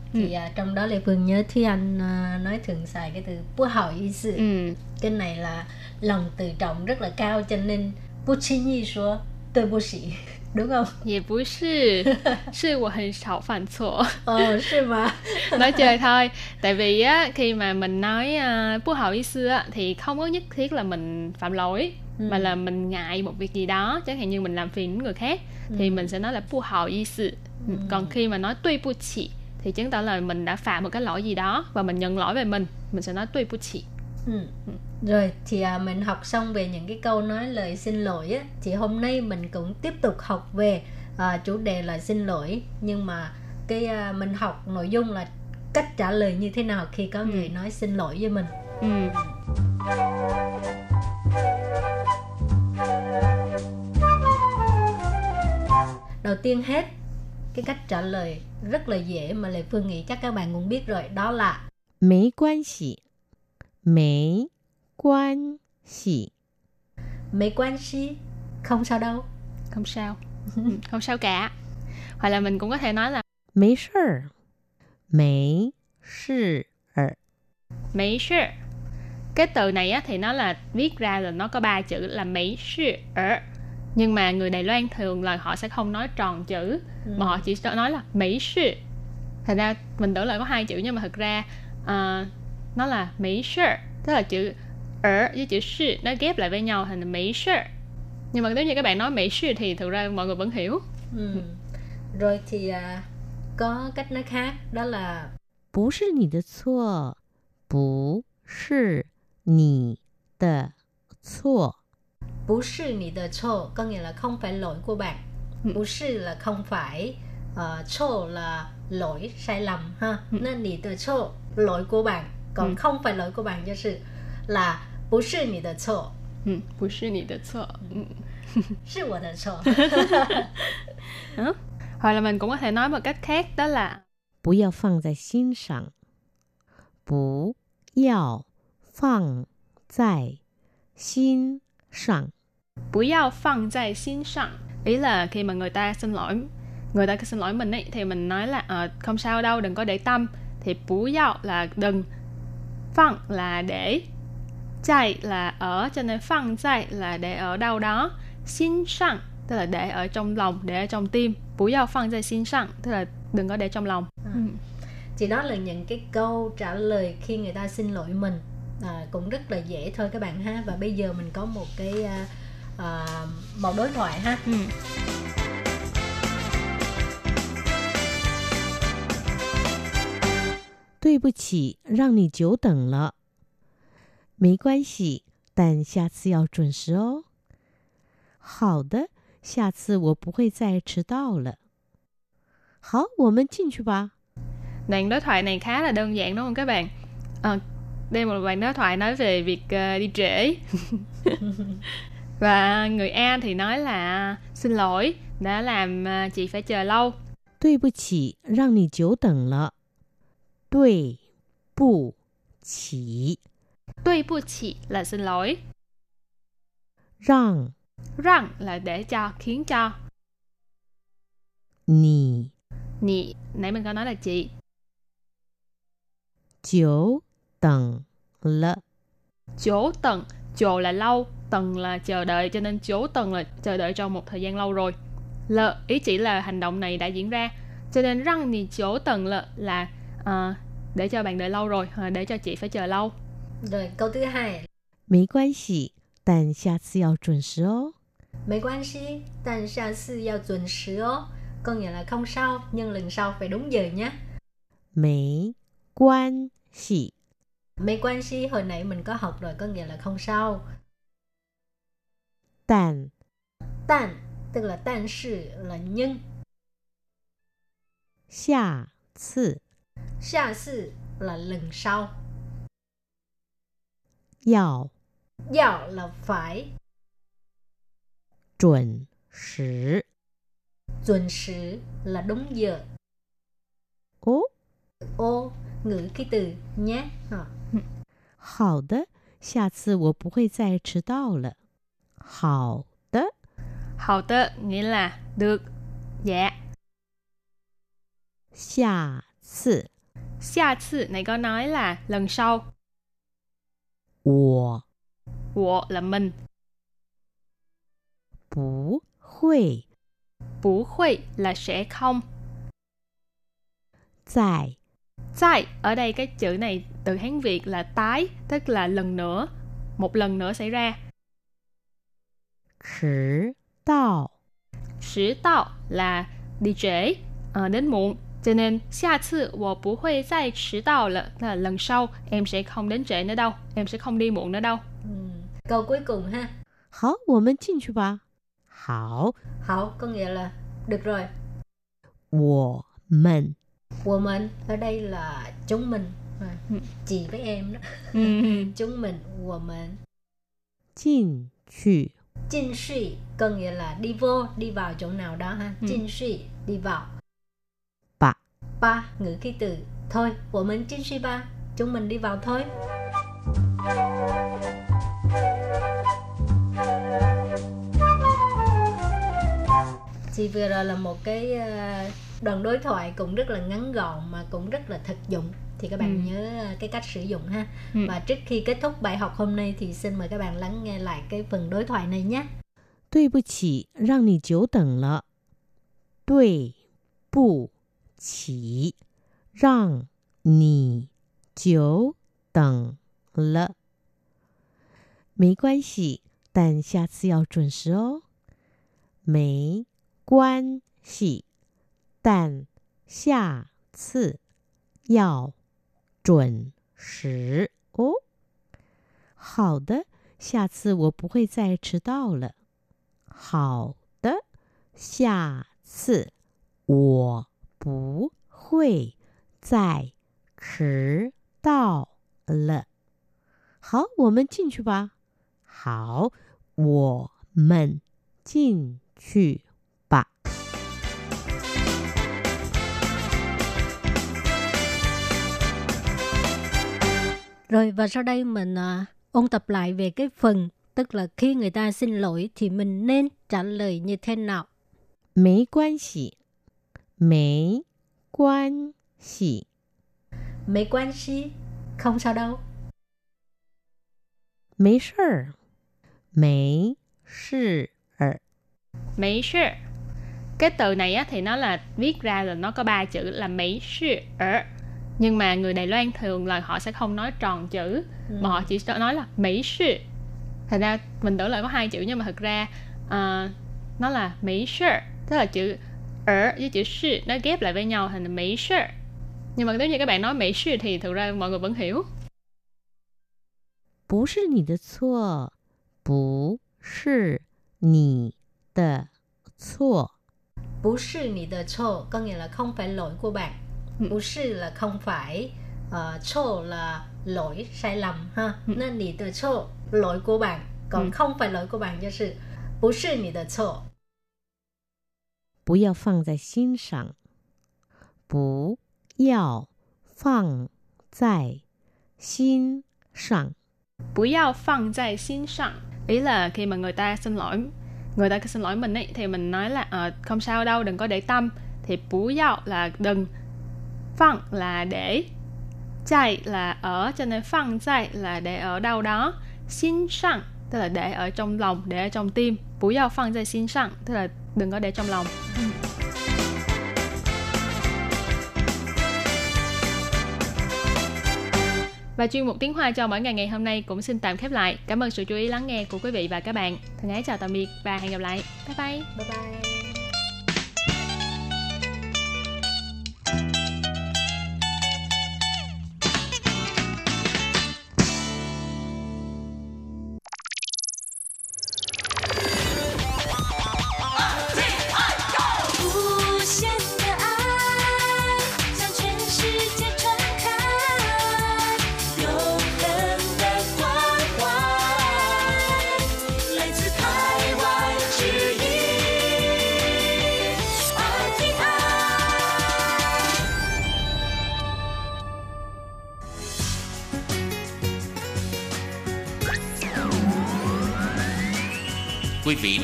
[0.12, 0.40] thì ừ.
[0.46, 3.64] uh, trong đó Lê Phương nhớ Thúy Anh uh, nói thường xài cái từ bố
[3.64, 4.74] hỏi ý sự ừ.
[5.00, 5.64] cái này là
[6.00, 7.92] lòng tự trọng rất là cao cho nên
[8.26, 9.16] bố chính nhi số
[9.52, 10.12] tôi bố sĩ
[10.56, 10.86] đúng không?
[11.04, 12.02] 也不是，
[12.52, 14.06] 是我很少犯错。
[14.24, 15.10] Ờ,是 mà.
[15.58, 16.30] nói chơi thôi.
[16.60, 18.36] Tại vì á khi mà mình nói
[18.76, 21.92] uh, bố hậu ý xưa á thì không có nhất thiết là mình phạm lỗi
[22.18, 22.28] ừ.
[22.30, 25.14] mà là mình ngại một việc gì đó, chẳng hạn như mình làm phiền người
[25.14, 25.76] khác ừ.
[25.78, 27.32] thì mình sẽ nói là bố hậu ý sự.
[27.68, 27.74] Ừ.
[27.90, 29.30] Còn khi mà nói tuy bu chỉ
[29.63, 32.17] thì chứng tỏ là mình đã phạm một cái lỗi gì đó và mình nhận
[32.17, 33.83] lỗi về mình, mình sẽ nói tuy bu chỉ.
[34.27, 34.39] Ừ.
[35.07, 38.43] Rồi thì à, mình học xong về những cái câu nói lời xin lỗi á
[38.61, 40.81] thì hôm nay mình cũng tiếp tục học về
[41.17, 43.31] à, chủ đề là xin lỗi nhưng mà
[43.67, 45.27] cái à, mình học nội dung là
[45.73, 47.25] cách trả lời như thế nào khi có ừ.
[47.25, 48.45] người nói xin lỗi với mình.
[48.81, 48.87] Ừ.
[56.23, 56.85] Đầu tiên hết
[57.53, 60.69] cái cách trả lời rất là dễ mà Lệ Phương nghĩ chắc các bạn cũng
[60.69, 61.69] biết rồi đó là
[62.01, 62.97] mấy quan xỉ
[63.83, 64.49] mấy
[64.97, 66.29] quan xỉ
[67.31, 68.15] mấy quan xỉ
[68.63, 69.23] không sao đâu.
[69.71, 70.17] Không sao.
[70.91, 71.51] Không sao cả.
[72.17, 73.21] Hoặc là mình cũng có thể nói là
[73.55, 74.21] mấy sự
[75.11, 75.71] mấy
[76.03, 76.61] sự
[77.93, 78.41] mấy sự
[79.35, 82.23] cái từ này á, thì nó là viết ra là nó có ba chữ là
[82.23, 82.91] mấy sự
[83.94, 87.14] nhưng mà người Đài Loan thường là họ sẽ không nói tròn chữ ừ.
[87.16, 88.70] mà họ chỉ nói là mấy sự
[89.44, 91.44] thành ra mình tưởng là có hai chữ nhưng mà thực ra
[91.82, 92.26] uh,
[92.76, 93.62] nó là mấy sự
[94.06, 94.52] tức là chữ
[95.02, 97.56] ở với chữ sư nó ghép lại với nhau thành mấy sự
[98.32, 100.50] nhưng mà nếu như các bạn nói mấy sự thì thực ra mọi người vẫn
[100.50, 100.78] hiểu
[101.16, 101.42] ừ.
[102.20, 103.02] rồi thì à,
[103.56, 105.30] có cách nói khác đó là
[105.72, 107.18] 不是你的错
[107.68, 109.04] 不是
[109.42, 109.98] 你
[110.38, 110.72] 的
[111.20, 111.76] 错
[112.46, 115.16] 不是你的错 có nghĩa là không phải lỗi của bạn
[115.64, 115.72] Ừ.
[115.74, 117.16] 不是 là không phải
[117.54, 120.38] uh, 错 là lỗi sai lầm ha Ừ.
[120.42, 122.74] nên 你的错 lỗi của bạn còn Ừ.
[122.78, 123.98] không phải lỗi của bạn 就是
[124.48, 126.12] là 不是你的错
[126.46, 128.04] ừ, 不是你的错ừ.
[128.86, 129.60] 是我的错
[131.36, 131.54] Đó.
[132.00, 134.02] hoặc là mình cũng có thể nói một cách khác đó là
[134.42, 135.92] 不要放在心上
[137.04, 137.56] 不
[137.94, 138.46] 要
[138.92, 139.46] 放
[139.88, 140.38] 在
[140.94, 141.59] 心
[141.90, 142.28] 上
[142.92, 144.50] 不要放在心上
[144.84, 146.40] ý là khi mà người ta xin lỗi
[146.94, 149.74] người ta xin lỗi mình ấy thì mình nói là ờ, không sao đâu đừng
[149.74, 150.26] có để tâm
[150.60, 152.02] thì bú yao là đừng
[152.94, 154.02] phăng là để
[154.82, 158.10] chạy là ở cho nên phăng chạy là để ở đâu đó
[158.46, 162.68] xin sang tức là để ở trong lòng để ở trong tim bú yao phăng在心上
[162.82, 164.30] tức là đừng có để trong lòng À.
[164.34, 164.40] ừ.
[165.18, 168.32] thì đó là những cái câu trả lời khi người ta xin lỗi mình
[168.82, 171.66] à, cũng rất là dễ thôi các bạn ha và bây giờ mình có một
[171.76, 172.26] cái à,
[172.78, 173.06] à,
[173.60, 174.52] một đối thoại ha Ừ.
[181.00, 183.14] 对不起，让你久等了。
[184.34, 185.22] 没关系，
[185.54, 187.22] 但下次要准时哦。
[188.38, 189.08] 好的，
[189.40, 191.58] 下次我不会再迟到了。
[192.80, 194.10] 好，我们进去吧。
[194.88, 196.88] đoạn đối thoại này khá là đơn giản đúng không các bạn
[197.42, 197.58] Ờ,
[198.10, 200.56] đây là một đoạn đối thoại nói về việc ờ, đi trễ
[202.40, 207.12] và người A thì nói là xin lỗi đã làm ờ, chị phải chờ lâu
[207.58, 209.72] 对不起，让你久等了。
[210.68, 211.18] 对
[211.74, 212.14] 不
[212.62, 213.38] 起，
[214.04, 215.56] tuy bu chỉ là xin lỗi
[217.18, 217.72] 让
[218.18, 219.92] rằng là để cho khiến cho
[221.86, 222.50] 你
[223.00, 224.50] nhị nãy mình có nói là chị
[226.62, 227.22] 久
[227.60, 228.02] 等
[228.42, 228.76] 了。
[229.58, 230.24] chỗ tầng
[230.56, 234.12] chỗ là lâu tầng là chờ đợi cho nên chỗ tầng là chờ đợi trong
[234.12, 234.94] một thời gian lâu rồi
[235.48, 237.50] l ý chỉ là hành động này đã diễn ra
[237.92, 239.88] cho nên răng thì chỗ tầng l là
[240.24, 240.54] ờ,
[240.94, 243.12] để cho bạn đợi lâu rồi ờ, để cho chị phải chờ lâu
[243.62, 244.64] rồi câu thứ hai
[245.08, 245.92] 没关系，
[246.24, 247.92] 但下次要准时哦。
[248.48, 251.28] mấy quan xí但下次要准时哦
[251.62, 254.10] có nghĩa là không sao nhưng lần sau phải đúng giờ nhé
[254.92, 255.54] 没
[255.94, 257.14] 关系，
[257.80, 260.66] mấy quan xí hồi nãy mình có học rồi có nghĩa là không sao
[262.66, 263.08] 但
[263.86, 264.16] 但
[264.52, 266.18] tức là 但是 là nhưng
[268.28, 269.60] 下次
[270.20, 272.08] 下次 là lần sau
[274.44, 274.90] 要
[275.50, 276.76] Dạo là phải,
[278.58, 280.02] 准时
[281.04, 282.80] chuẩn sử là đúng giờ.
[284.20, 284.42] 哦。
[285.16, 285.52] Ô,
[285.84, 287.10] ngữ cái từ nhé.
[287.30, 287.46] Ờ.
[288.40, 289.08] 好的，
[289.40, 291.56] 下次我不会再迟到了。
[292.18, 293.34] 好的，
[293.98, 295.62] hậu tơ nghĩa là được.
[296.24, 296.52] Dạ.
[298.52, 299.90] 下次
[300.40, 302.72] Xa次này có nói là lần sau.
[304.22, 304.82] 我
[305.54, 306.32] Wo là mình.
[308.48, 309.84] 不会
[310.62, 312.22] Bủ khuy là sẽ không.
[314.24, 314.76] 再
[315.40, 319.48] Tại ở đây cái chữ này từ Hán Việt là tái, tức là lần nữa,
[319.98, 320.94] một lần nữa xảy ra.
[322.80, 324.30] 迟到。
[325.00, 326.26] Sử tạo là
[326.60, 327.14] đi trễ,
[327.52, 328.16] ờ, đến muộn.
[328.42, 333.98] Cho nên, xa次我不会再迟到了 là lần sau em sẽ không đến trễ nữa đâu, em sẽ
[333.98, 334.78] không đi muộn nữa đâu.
[335.04, 335.10] Ừ.
[335.68, 336.48] Câu cuối cùng ha.
[336.90, 338.20] 好，我们进去吧。
[338.66, 339.34] 好，
[339.66, 340.50] Hảo có nghĩa là
[340.86, 341.28] được rồi.
[342.30, 343.54] 我们
[344.05, 346.11] mình ở đây là chúng mình.
[346.41, 346.75] À, Ừ.
[347.05, 347.79] Chị với em đó.
[348.13, 348.19] Ừ.
[348.75, 349.19] Chúng mình,
[349.67, 349.97] mình.
[350.95, 352.11] 进去
[352.49, 355.75] Chinh suy có nghĩa là đi vô, đi vào chỗ nào đó ha.
[355.81, 355.87] Ừ.
[355.89, 357.05] Chinh suy, đi vào.
[358.19, 358.33] Ba.
[358.81, 359.77] Ba, ngữ khí từ.
[360.09, 361.43] Thôi, của mình chinh suy ba.
[361.77, 362.63] Chúng mình đi vào thôi.
[370.35, 372.05] Thì vừa rồi là một cái ờ,
[372.42, 375.88] đoạn đối thoại cũng rất là ngắn gọn mà cũng rất là thực dụng thì
[375.88, 376.30] các bạn Ừ.
[376.32, 378.00] nhớ ờ, cái cách sử dụng ha Ừ.
[378.08, 380.84] và trước khi kết thúc bài học hôm nay thì xin mời các bạn lắng
[380.84, 382.42] nghe lại cái phần đối thoại này nhé
[383.10, 385.24] 对不起，让你久等了。
[386.26, 386.74] 对
[387.30, 387.70] 不
[388.18, 388.94] 起，
[389.52, 390.06] 让
[390.42, 391.08] 你
[391.54, 392.14] 久
[392.52, 392.96] 等
[393.34, 393.74] 了。
[395.34, 396.20] 没关系，
[396.52, 398.22] 但下次要准时哦。
[399.22, 399.86] 没
[400.24, 401.44] 关系，
[402.21, 402.67] 但
[403.07, 404.39] 下次
[405.07, 405.53] 要
[406.21, 408.13] 准时哦。
[409.33, 410.05] 好的，
[410.37, 412.53] 下次我不会再迟到了。
[413.27, 414.45] 好的，
[414.93, 416.31] 下次
[416.85, 417.47] 我
[417.79, 419.17] 不会
[419.59, 420.13] 再
[420.57, 422.09] 迟到
[422.45, 422.85] 了。
[423.79, 425.13] 好，我们进去吧。
[425.63, 426.31] 好，
[426.75, 427.99] 我们
[428.43, 429.65] 进去
[430.07, 430.31] 吧。
[437.71, 441.69] Rồi và sau đây mình à, ôn tập lại về cái phần tức là khi người
[441.69, 444.65] ta xin lỗi thì mình nên trả lời như thế nào?
[445.35, 446.31] Mấy quan xỉ.
[447.19, 447.83] Mấy
[448.31, 449.63] quan xỉ.
[450.67, 451.51] Mấy quan xỉ?
[451.99, 452.59] Không sao đâu.
[454.77, 455.43] Mấy sự
[456.35, 456.95] Mấy
[457.27, 457.85] sự
[459.17, 459.59] Mấy sự
[460.59, 463.47] Cái từ này á, thì nó là viết ra rồi nó có ba chữ là
[463.47, 464.15] mấy sự
[465.18, 468.04] Nhưng mà người Đài Loan thường là họ sẽ không nói tròn chữ
[468.40, 469.94] mà họ chỉ nói là Mỹ sư.
[470.68, 472.68] Thành ra mình tưởng là có hai chữ nhưng mà thực ra
[473.08, 473.48] ờ,
[473.98, 474.86] nó là Mỹ sư.
[475.28, 475.76] Tức là chữ
[476.26, 478.74] ở với chữ sư nó ghép lại với nhau thành là Mỹ sư.
[479.56, 481.74] Nhưng mà nếu như các bạn nói Mỹ sư thì thực ra mọi người vẫn
[481.74, 482.04] hiểu.
[484.08, 485.52] 不是你的错，
[486.04, 487.42] 不是
[487.80, 488.34] 你
[488.72, 489.08] 的
[489.58, 490.12] 错，
[490.82, 493.52] Bú sư nì tờ chô có nghĩa là không phải lỗi của bạn.
[494.00, 494.08] Ừ.
[494.10, 495.52] Bú sư là không phải,
[495.88, 498.54] uh, chô là lỗi sai lầm ha.
[498.66, 498.74] Ừ.
[498.76, 501.10] Nên nì tờ chô lỗi của bạn, còn Ừ.
[501.10, 502.34] không phải lỗi của bạn cho sự
[502.80, 503.82] bú sư nì tờ chô.
[505.64, 507.16] 不要放在心上，
[508.28, 508.78] 不
[509.16, 509.68] 要
[510.14, 510.68] 放
[511.10, 511.60] 在
[512.18, 513.52] 心上。
[514.14, 515.72] Bú yao phăng在xin sẵn
[516.06, 517.64] Ý là khi mà người ta xin lỗi
[518.16, 520.96] Người ta xin lỗi mình ấy Thì mình nói là ờ, không sao đâu đừng
[520.96, 521.50] có để tâm
[521.82, 523.26] Thì bú yao là đừng
[524.17, 525.23] phận là để
[526.05, 529.33] Chạy là ở, Cho nên phận chạy là để ở đâu đó
[529.67, 532.91] Xin sẵn, Tức là để ở trong lòng, Để ở trong tim Bú
[533.33, 535.25] chạy xin sẵn, Tức là đừng có để trong lòng
[542.21, 544.51] Và chuyên mục tiếng Hoa cho mỗi ngày ngày hôm nay cũng xin tạm khép
[544.51, 544.77] lại.
[544.87, 546.77] Cảm ơn sự chú ý lắng nghe của quý vị và các bạn.
[547.01, 548.43] Thân ái chào tạm biệt và hẹn gặp lại.
[548.67, 549.03] Bye bye.
[549.17, 549.70] Bye bye.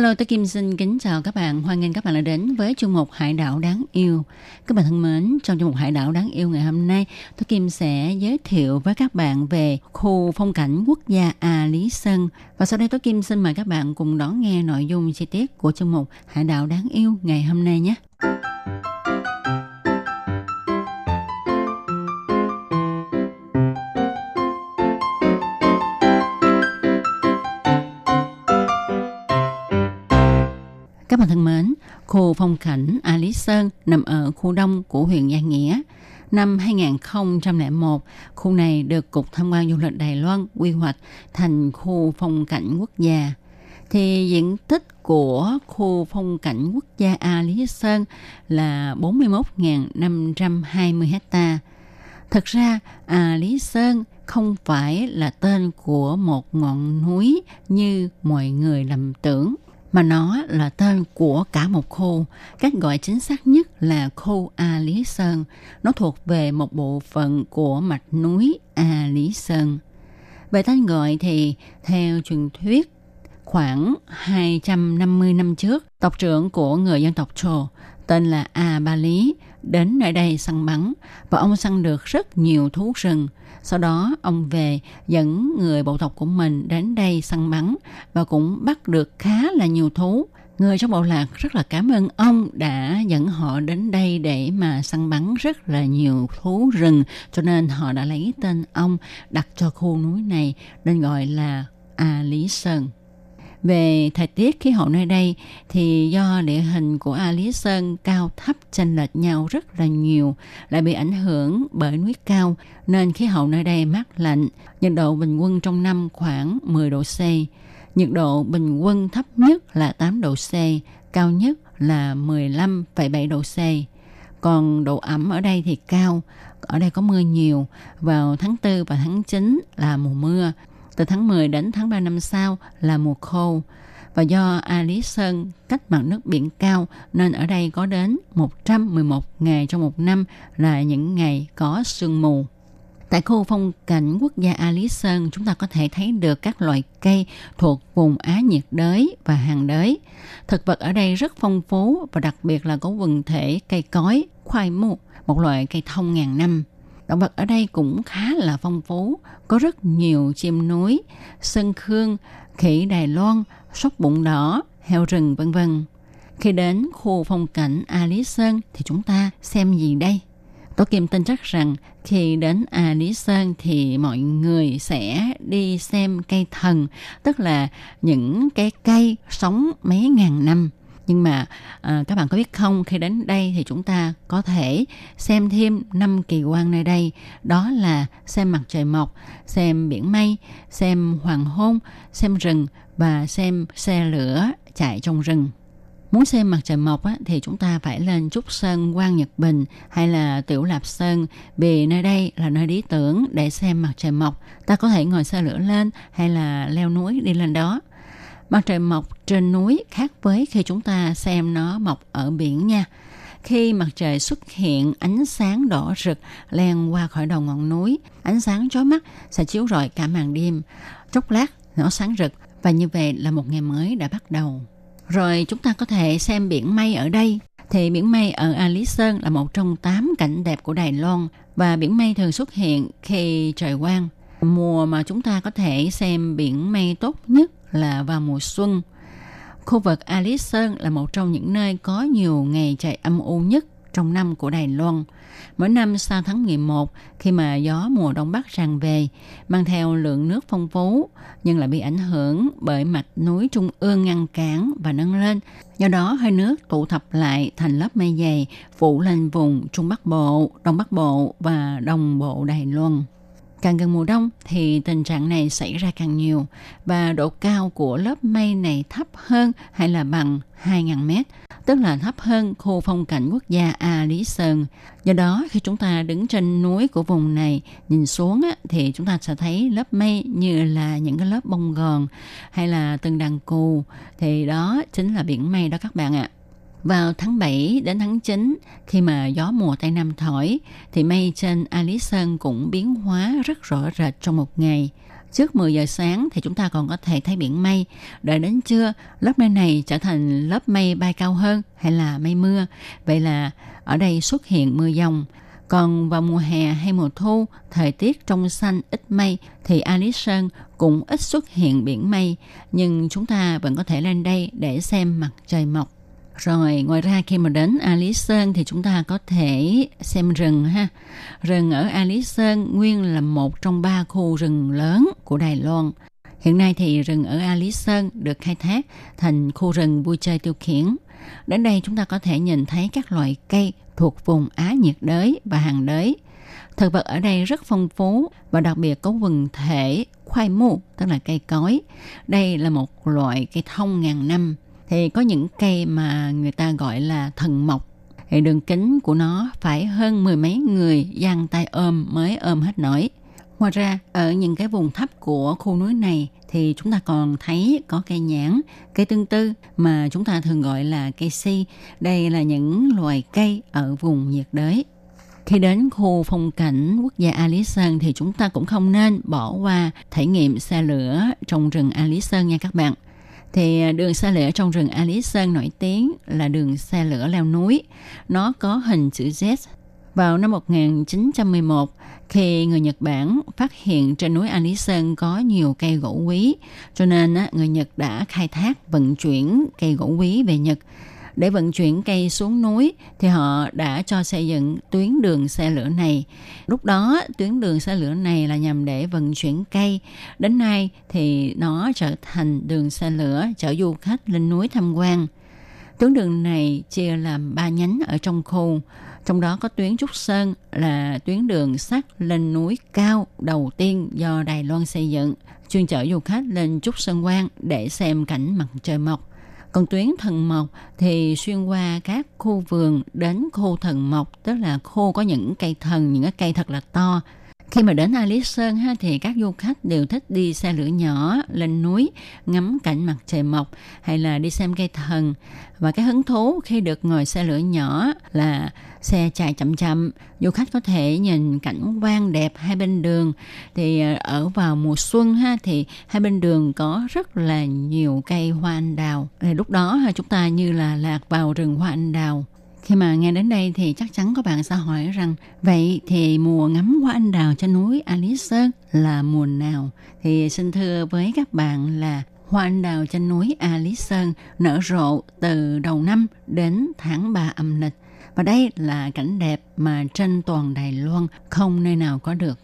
[0.00, 1.62] Hello, tôi Kim xin kính chào các bạn.
[1.62, 4.24] Hoan nghênh các bạn đã đến với chương mục Hải đảo đáng yêu.
[4.66, 7.44] Các bạn thân mến, trong chương mục Hải đảo đáng yêu ngày hôm nay, tôi
[7.44, 11.90] Kim sẽ giới thiệu với các bạn về khu phong cảnh quốc gia A Lý
[11.90, 12.28] Sơn.
[12.58, 15.26] Và sau đây tôi Kim xin mời các bạn cùng đón nghe nội dung chi
[15.26, 17.94] tiết của chương mục Hải đảo đáng yêu ngày hôm nay nhé.
[31.10, 31.74] Các bạn thân mến,
[32.06, 35.80] khu phong cảnh A Lý Sơn nằm ở khu đông của huyện Gia Nghĩa.
[36.30, 40.96] Năm 2001, khu này được Cục Tham quan Du lịch Đài Loan quy hoạch
[41.32, 43.32] thành khu phong cảnh quốc gia.
[43.90, 48.04] Thì diện tích của khu phong cảnh quốc gia A Lý Sơn
[48.48, 51.58] là 41.520 ha.
[52.30, 58.50] Thực ra, A Lý Sơn không phải là tên của một ngọn núi như mọi
[58.50, 59.54] người lầm tưởng
[59.92, 62.24] mà nó là tên của cả một khu.
[62.58, 65.44] Cách gọi chính xác nhất là khu A Lý Sơn.
[65.82, 69.78] Nó thuộc về một bộ phận của mạch núi A Lý Sơn.
[70.50, 72.92] Về tên gọi thì theo truyền thuyết
[73.44, 77.66] khoảng 250 năm trước, tộc trưởng của người dân tộc Trồ
[78.06, 80.92] tên là A Ba Lý đến nơi đây săn bắn
[81.30, 83.28] và ông săn được rất nhiều thú rừng.
[83.62, 87.76] Sau đó, ông về dẫn người bộ tộc của mình đến đây săn bắn
[88.14, 90.26] và cũng bắt được khá là nhiều thú.
[90.58, 94.50] Người trong bộ lạc rất là cảm ơn ông đã dẫn họ đến đây để
[94.50, 98.98] mà săn bắn rất là nhiều thú rừng, cho nên họ đã lấy tên ông
[99.30, 101.64] đặt cho khu núi này, nên gọi là
[101.96, 102.88] A Lý Sơn.
[103.62, 105.34] Về thời tiết khí hậu nơi đây
[105.68, 109.86] thì do địa hình của A Lý Sơn cao thấp chênh lệch nhau rất là
[109.86, 110.36] nhiều,
[110.70, 114.48] lại bị ảnh hưởng bởi núi cao nên khí hậu nơi đây mát lạnh,
[114.80, 117.20] nhiệt độ bình quân trong năm khoảng 10 độ C.
[117.94, 120.52] Nhiệt độ bình quân thấp nhất là 8 độ C,
[121.12, 123.58] cao nhất là 15,7 độ C.
[124.40, 126.22] Còn độ ẩm ở đây thì cao,
[126.60, 127.66] ở đây có mưa nhiều,
[128.00, 130.52] vào tháng 4 và tháng 9 là mùa mưa,
[130.96, 133.62] từ tháng 10 đến tháng 3 năm sau là mùa khô.
[134.14, 138.18] Và do A Lý Sơn cách mặt nước biển cao nên ở đây có đến
[138.34, 140.24] 111 ngày trong một năm
[140.56, 142.46] là những ngày có sương mù.
[143.10, 146.42] Tại khu phong cảnh quốc gia A Lý Sơn, chúng ta có thể thấy được
[146.42, 147.26] các loại cây
[147.58, 149.98] thuộc vùng Á nhiệt đới và hàng đới.
[150.48, 153.82] Thực vật ở đây rất phong phú và đặc biệt là có quần thể cây
[153.82, 156.64] cói, khoai mu, một loại cây thông ngàn năm.
[157.10, 159.18] Động vật ở đây cũng khá là phong phú,
[159.48, 161.00] có rất nhiều chim núi,
[161.40, 162.16] sơn khương,
[162.56, 163.42] khỉ Đài Loan,
[163.72, 165.84] sóc bụng đỏ, heo rừng vân vân.
[166.40, 170.20] Khi đến khu phong cảnh A Lý Sơn thì chúng ta xem gì đây?
[170.76, 175.78] Tổ Kim tin chắc rằng khi đến A Lý Sơn thì mọi người sẽ đi
[175.78, 176.86] xem cây thần,
[177.22, 177.68] tức là
[178.02, 180.70] những cái cây sống mấy ngàn năm
[181.10, 181.46] nhưng mà
[181.80, 184.84] à, các bạn có biết không khi đến đây thì chúng ta có thể
[185.16, 189.14] xem thêm năm kỳ quan nơi đây đó là xem mặt trời mọc
[189.46, 190.36] xem biển mây
[190.70, 191.78] xem hoàng hôn
[192.12, 195.50] xem rừng và xem xe lửa chạy trong rừng
[196.10, 199.28] Muốn xem mặt trời mọc á, thì chúng ta phải lên Trúc Sơn Quang Nhật
[199.38, 203.82] Bình hay là Tiểu Lạp Sơn vì nơi đây là nơi lý tưởng để xem
[203.82, 204.40] mặt trời mọc.
[204.66, 207.80] Ta có thể ngồi xe lửa lên hay là leo núi đi lên đó.
[208.50, 212.66] Mặt trời mọc trên núi khác với khi chúng ta xem nó mọc ở biển
[212.66, 212.84] nha.
[213.42, 216.18] Khi mặt trời xuất hiện, ánh sáng đỏ rực
[216.50, 217.98] len qua khỏi đầu ngọn núi.
[218.22, 220.62] Ánh sáng chói mắt sẽ chiếu rọi cả màn đêm.
[221.12, 221.46] Chốc lát
[221.76, 222.32] nó sáng rực
[222.62, 224.60] và như vậy là một ngày mới đã bắt đầu.
[225.08, 227.38] Rồi chúng ta có thể xem biển mây ở đây.
[227.70, 230.92] Thì biển mây ở A Lý Sơn là một trong tám cảnh đẹp của Đài
[230.92, 234.08] Loan và biển mây thường xuất hiện khi trời quang.
[234.40, 238.82] Mùa mà chúng ta có thể xem biển mây tốt nhất là vào mùa xuân.
[239.64, 243.40] Khu vực Alice Sơn là một trong những nơi có nhiều ngày trời âm u
[243.40, 245.04] nhất trong năm của Đài Loan.
[245.58, 249.08] Mỗi năm sau tháng 11, khi mà gió mùa đông bắc tràn về,
[249.48, 251.08] mang theo lượng nước phong phú,
[251.44, 255.40] nhưng lại bị ảnh hưởng bởi mạch núi trung ương ngăn cản và nâng lên.
[255.78, 258.46] Do đó, hơi nước tụ tập lại thành lớp mây dày,
[258.78, 263.02] phủ lên vùng Trung Bắc Bộ, Đông Bắc Bộ và Đông Bộ Đài Loan.
[263.62, 266.46] Càng gần mùa đông thì tình trạng này xảy ra càng nhiều
[266.86, 271.26] và độ cao của lớp mây này thấp hơn hay là bằng 2.000 mét,
[271.66, 274.66] tức là thấp hơn khu phong cảnh quốc gia A Lý Sơn.
[275.04, 278.92] Do đó khi chúng ta đứng trên núi của vùng này nhìn xuống á, thì
[278.94, 282.06] chúng ta sẽ thấy lớp mây như là những cái lớp bông gòn
[282.50, 283.84] hay là từng đàn cù
[284.18, 286.30] thì đó chính là biển mây đó các bạn ạ.
[286.84, 288.56] Vào tháng 7 đến tháng 9,
[288.86, 290.58] khi mà gió mùa Tây Nam thổi,
[290.92, 294.90] thì mây trên A Sơn cũng biến hóa rất rõ rệt trong một ngày.
[295.32, 297.84] Trước 10 giờ sáng thì chúng ta còn có thể thấy biển mây.
[298.22, 302.18] Đợi đến trưa, lớp mây này trở thành lớp mây bay cao hơn hay là
[302.18, 302.66] mây mưa.
[303.06, 303.50] Vậy là
[303.84, 305.24] ở đây xuất hiện mưa dòng.
[305.68, 309.98] Còn vào mùa hè hay mùa thu, thời tiết trong xanh ít mây thì A
[310.14, 312.36] Sơn cũng ít xuất hiện biển mây.
[312.72, 315.99] Nhưng chúng ta vẫn có thể lên đây để xem mặt trời mọc.
[316.40, 320.32] Rồi ngoài ra khi mà đến A Lý Sơn thì chúng ta có thể xem
[320.32, 320.88] rừng ha.
[321.42, 325.56] Rừng ở A Lý Sơn nguyên là một trong ba khu rừng lớn của Đài
[325.56, 325.90] Loan.
[326.40, 328.86] Hiện nay thì rừng ở A Lý Sơn được khai thác
[329.16, 330.96] thành khu rừng vui chơi tiêu khiển.
[331.46, 334.96] Đến đây chúng ta có thể nhìn thấy các loại cây thuộc vùng Á nhiệt
[335.00, 336.16] đới và hàng đới.
[336.76, 340.80] Thực vật ở đây rất phong phú và đặc biệt có quần thể khoai mu,
[340.96, 341.80] tức là cây cối.
[342.28, 344.56] Đây là một loại cây thông ngàn năm
[344.90, 347.86] thì có những cây mà người ta gọi là thần mộc
[348.30, 352.60] thì đường kính của nó phải hơn mười mấy người giang tay ôm mới ôm
[352.60, 353.10] hết nổi.
[353.58, 357.36] Ngoài ra, ở những cái vùng thấp của khu núi này thì chúng ta còn
[357.40, 358.60] thấy có cây nhãn,
[358.94, 361.64] cây tương tư mà chúng ta thường gọi là cây si.
[362.00, 364.84] Đây là những loài cây ở vùng nhiệt đới.
[365.46, 368.92] Khi đến khu phong cảnh quốc gia A Lý Sơn thì chúng ta cũng không
[368.92, 372.94] nên bỏ qua trải nghiệm xe lửa trong rừng A Lý Sơn nha các bạn
[373.52, 377.26] thì à, đường xe lửa trong rừng Alice Sơn nổi tiếng là đường xe lửa
[377.26, 377.82] leo núi.
[378.28, 379.56] Nó có hình chữ Z.
[380.14, 381.96] Vào năm 1911,
[382.28, 386.54] khi người Nhật Bản phát hiện trên núi Alice Sơn có nhiều cây gỗ quý,
[386.94, 390.78] cho nên người Nhật đã khai thác vận chuyển cây gỗ quý về Nhật
[391.36, 395.70] để vận chuyển cây xuống núi thì họ đã cho xây dựng tuyến đường xe
[395.70, 396.24] lửa này.
[396.66, 400.00] Lúc đó tuyến đường xe lửa này là nhằm để vận chuyển cây.
[400.38, 404.94] Đến nay thì nó trở thành đường xe lửa chở du khách lên núi tham
[404.94, 405.26] quan.
[405.98, 408.80] Tuyến đường này chia làm ba nhánh ở trong khu.
[409.26, 414.10] Trong đó có tuyến Trúc Sơn là tuyến đường sắt lên núi cao đầu tiên
[414.12, 415.34] do Đài Loan xây dựng,
[415.68, 419.29] chuyên chở du khách lên Trúc Sơn Quan để xem cảnh mặt trời mọc.
[419.72, 420.66] Còn tuyến thần mộc
[420.98, 425.54] thì xuyên qua các khu vườn đến khu thần mộc, tức là khu có những
[425.58, 427.20] cây thần, những cái cây thật là to.
[427.70, 430.72] Khi mà đến A Lý Sơn ha, thì các du khách đều thích đi xe
[430.72, 432.10] lửa nhỏ lên núi
[432.46, 433.70] ngắm cảnh mặt trời mọc
[434.02, 435.34] hay là đi xem cây thần.
[435.78, 440.10] Và cái hứng thú khi được ngồi xe lửa nhỏ là xe chạy chậm chậm.
[440.40, 443.32] Du khách có thể nhìn cảnh quan đẹp hai bên đường.
[443.74, 448.22] Thì ờ, ở vào mùa xuân ha thì hai bên đường có rất là nhiều
[448.26, 449.28] cây hoa anh đào.
[449.40, 452.44] Thì lúc đó ha chúng ta như là lạc vào rừng hoa anh đào
[452.82, 456.38] khi mà nghe đến đây thì chắc chắn các bạn sẽ hỏi rằng, vậy thì
[456.38, 459.90] mùa ngắm hoa anh đào trên núi A Sơn là mùa nào?
[460.22, 464.32] Thì xin thưa với các bạn là hoa anh đào trên núi A Lý Sơn
[464.58, 467.94] nở rộ từ đầu năm đến tháng 3 âm lịch.
[468.34, 472.58] Và đây là cảnh đẹp mà trên toàn Đài Loan không nơi nào có được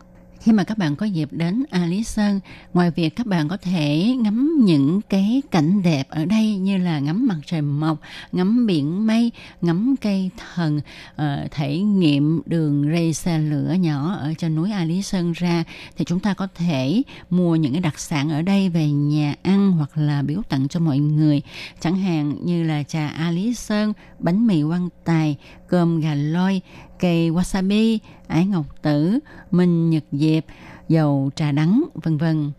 [0.46, 2.40] khi mà các bạn có dịp đến A Lý Sơn,
[2.74, 6.98] ngoài việc các bạn có thể ngắm những cái cảnh đẹp ở đây như là
[6.98, 8.00] ngắm mặt trời mọc,
[8.32, 9.30] ngắm biển mây,
[9.60, 10.76] ngắm cây thần,
[11.14, 15.64] uh, thể nghiệm đường ray xe lửa nhỏ ở trên núi A Lý Sơn ra,
[15.96, 19.72] thì chúng ta có thể mua những cái đặc sản ở đây về nhà ăn
[19.72, 21.42] hoặc là biếu tặng cho mọi người,
[21.80, 25.36] chẳng hạn như là trà A Lý Sơn, bánh mì quan tài,
[25.68, 26.60] cơm gà lôi,
[26.98, 29.18] cây wasabi, ái ngọc tử,
[29.50, 30.44] minh nhật diệp,
[30.88, 32.50] dầu trà đắng, vân vân.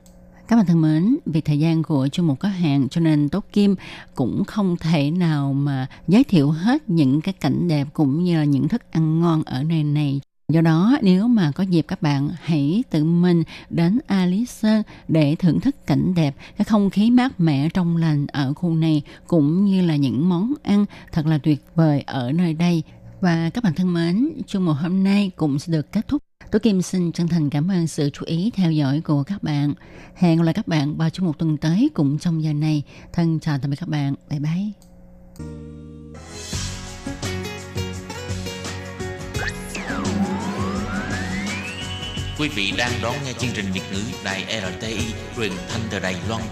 [0.47, 3.45] Các bạn thân mến, vì thời gian của chương mục có hạn cho nên Tốt
[3.53, 3.75] Kim
[4.15, 8.43] cũng không thể nào mà giới thiệu hết những cái cảnh đẹp cũng như là
[8.43, 10.21] những thức ăn ngon ở nơi này.
[10.53, 14.83] Do đó, nếu mà có dịp các bạn hãy tự mình đến A Lý Sơn
[15.07, 19.01] để thưởng thức cảnh đẹp, cái không khí mát mẻ trong lành ở khu này
[19.27, 22.83] cũng như là những món ăn thật là tuyệt vời ở nơi đây.
[23.21, 26.23] Và các bạn thân mến, chương mục hôm nay cũng sẽ được kết thúc.
[26.51, 29.73] Tôi Kim xin chân thành cảm ơn sự chú ý theo dõi của các bạn.
[30.15, 32.83] Hẹn gặp lại các bạn vào chương mục tuần tới cũng trong giờ này.
[33.13, 34.15] Thân chào tạm biệt các bạn.
[34.29, 34.71] Bye bye.
[42.39, 46.15] Quý vị đang đón nghe chương trình Việt ngữ Đài RTI truyền thanh từ Đài
[46.29, 46.43] Loan.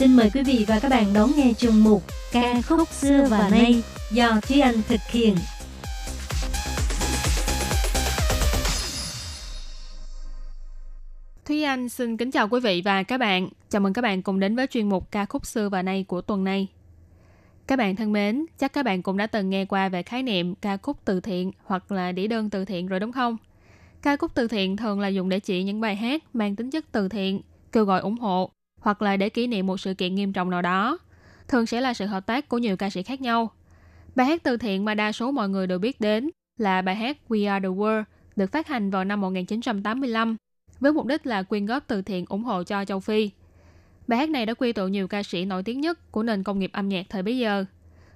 [0.00, 3.48] Xin mời quý vị và các bạn đón nghe chương mục ca khúc xưa và
[3.50, 3.82] nay
[4.12, 5.34] do Thúy Anh thực hiện.
[11.44, 13.48] Thúy Anh xin kính chào quý vị và các bạn.
[13.68, 16.20] Chào mừng các bạn cùng đến với chuyên mục ca khúc xưa và nay của
[16.20, 16.66] tuần này.
[17.66, 20.54] Các bạn thân mến, chắc các bạn cũng đã từng nghe qua về khái niệm
[20.54, 23.36] ca khúc từ thiện hoặc là đĩa đơn từ thiện rồi đúng không?
[24.02, 26.84] Ca khúc từ thiện thường là dùng để chỉ những bài hát mang tính chất
[26.92, 27.40] từ thiện,
[27.72, 30.62] kêu gọi ủng hộ hoặc là để kỷ niệm một sự kiện nghiêm trọng nào
[30.62, 30.98] đó.
[31.48, 33.50] Thường sẽ là sự hợp tác của nhiều ca sĩ khác nhau.
[34.14, 37.16] Bài hát từ thiện mà đa số mọi người đều biết đến là bài hát
[37.28, 38.04] We Are The World
[38.36, 40.36] được phát hành vào năm 1985
[40.80, 43.30] với mục đích là quyên góp từ thiện ủng hộ cho châu Phi.
[44.06, 46.58] Bài hát này đã quy tụ nhiều ca sĩ nổi tiếng nhất của nền công
[46.58, 47.64] nghiệp âm nhạc thời bấy giờ.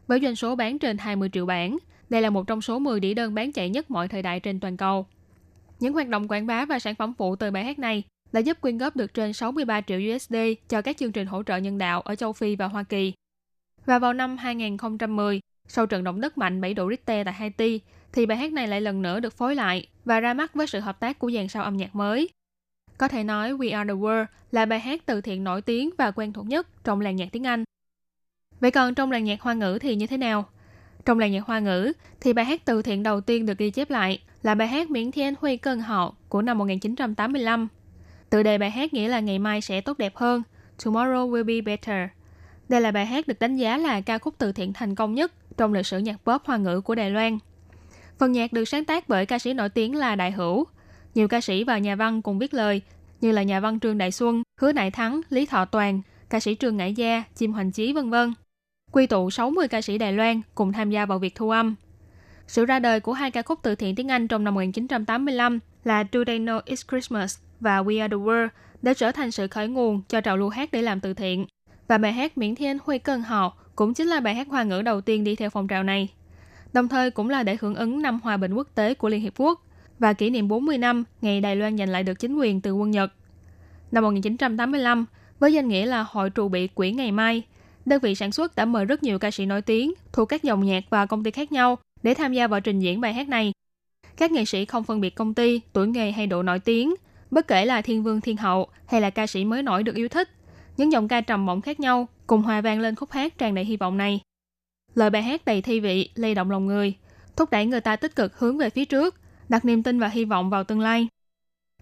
[0.07, 3.15] Với doanh số bán trên 20 triệu bản, đây là một trong số 10 đĩa
[3.15, 5.07] đơn bán chạy nhất mọi thời đại trên toàn cầu.
[5.81, 8.03] Những hoạt động quảng bá và sản phẩm phụ từ bài hát này
[8.35, 10.37] đã giúp quyên góp được trên 63 triệu USD
[10.69, 13.13] cho các chương trình hỗ trợ nhân đạo ở châu Phi và Hoa Kỳ.
[13.87, 17.81] Và vào năm 2010, sau trận động đất mạnh 7 độ Richter tại Haiti,
[18.13, 20.81] thì bài hát này lại lần nữa được phối lại và ra mắt với sự
[20.81, 22.29] hợp tác của dàn sao âm nhạc mới.
[22.99, 26.11] Có thể nói We Are The World là bài hát từ thiện nổi tiếng và
[26.11, 27.65] quen thuộc nhất trong làng nhạc tiếng Anh.
[28.61, 30.45] Vậy còn trong làng nhạc hoa ngữ thì như thế nào?
[31.05, 33.91] Trong làng nhạc hoa ngữ thì bài hát từ thiện đầu tiên được ghi chép
[33.91, 37.69] lại là bài hát Miễn Thiên Huy Cơn Họ của năm 1985.
[38.35, 40.43] Tựa đề bài hát nghĩa là ngày mai sẽ tốt đẹp hơn,
[40.79, 42.09] Tomorrow will be better.
[42.69, 45.33] Đây là bài hát được đánh giá là ca khúc từ thiện thành công nhất
[45.57, 47.39] trong lịch sử nhạc pop hoa ngữ của Đài Loan.
[48.19, 50.65] Phần nhạc được sáng tác bởi ca sĩ nổi tiếng là Đại Hữu.
[51.15, 52.81] Nhiều ca sĩ và nhà văn cùng viết lời
[53.21, 56.55] như là nhà văn Trương Đại Xuân, Hứa Đại Thắng, Lý Thọ Toàn, ca sĩ
[56.55, 58.35] Trương ngãi Gia, Chim Hoành Chí vân vân.
[58.93, 61.75] Quy tụ 60 ca sĩ Đài Loan cùng tham gia vào việc thu âm.
[62.47, 66.05] Sự ra đời của hai ca khúc từ thiện tiếng Anh trong năm 1985 là
[66.13, 68.49] Do They Know It's Christmas và We Are The World
[68.83, 71.47] đã trở thành sự khởi nguồn cho trào lưu hát để làm từ thiện.
[71.89, 74.83] Và bài hát Miễn Thiên Huy Cơn Họ cũng chính là bài hát hoa ngữ
[74.83, 76.09] đầu tiên đi theo phong trào này.
[76.73, 79.33] Đồng thời cũng là để hưởng ứng năm hòa bình quốc tế của Liên Hiệp
[79.37, 79.67] Quốc
[79.99, 82.91] và kỷ niệm 40 năm ngày Đài Loan giành lại được chính quyền từ quân
[82.91, 83.13] Nhật.
[83.91, 85.05] Năm 1985,
[85.39, 87.43] với danh nghĩa là Hội trụ bị Quỹ Ngày Mai,
[87.87, 90.65] đơn vị sản xuất đã mời rất nhiều ca sĩ nổi tiếng thuộc các dòng
[90.65, 93.53] nhạc và công ty khác nhau để tham gia vào trình diễn bài hát này.
[94.17, 96.95] Các nghệ sĩ không phân biệt công ty, tuổi nghề hay độ nổi tiếng,
[97.31, 100.09] bất kể là thiên vương thiên hậu hay là ca sĩ mới nổi được yêu
[100.09, 100.29] thích.
[100.77, 103.65] Những giọng ca trầm bổng khác nhau cùng hòa vang lên khúc hát tràn đầy
[103.65, 104.21] hy vọng này.
[104.95, 106.95] Lời bài hát đầy thi vị, lay động lòng người,
[107.37, 109.15] thúc đẩy người ta tích cực hướng về phía trước,
[109.49, 111.09] đặt niềm tin và hy vọng vào tương lai.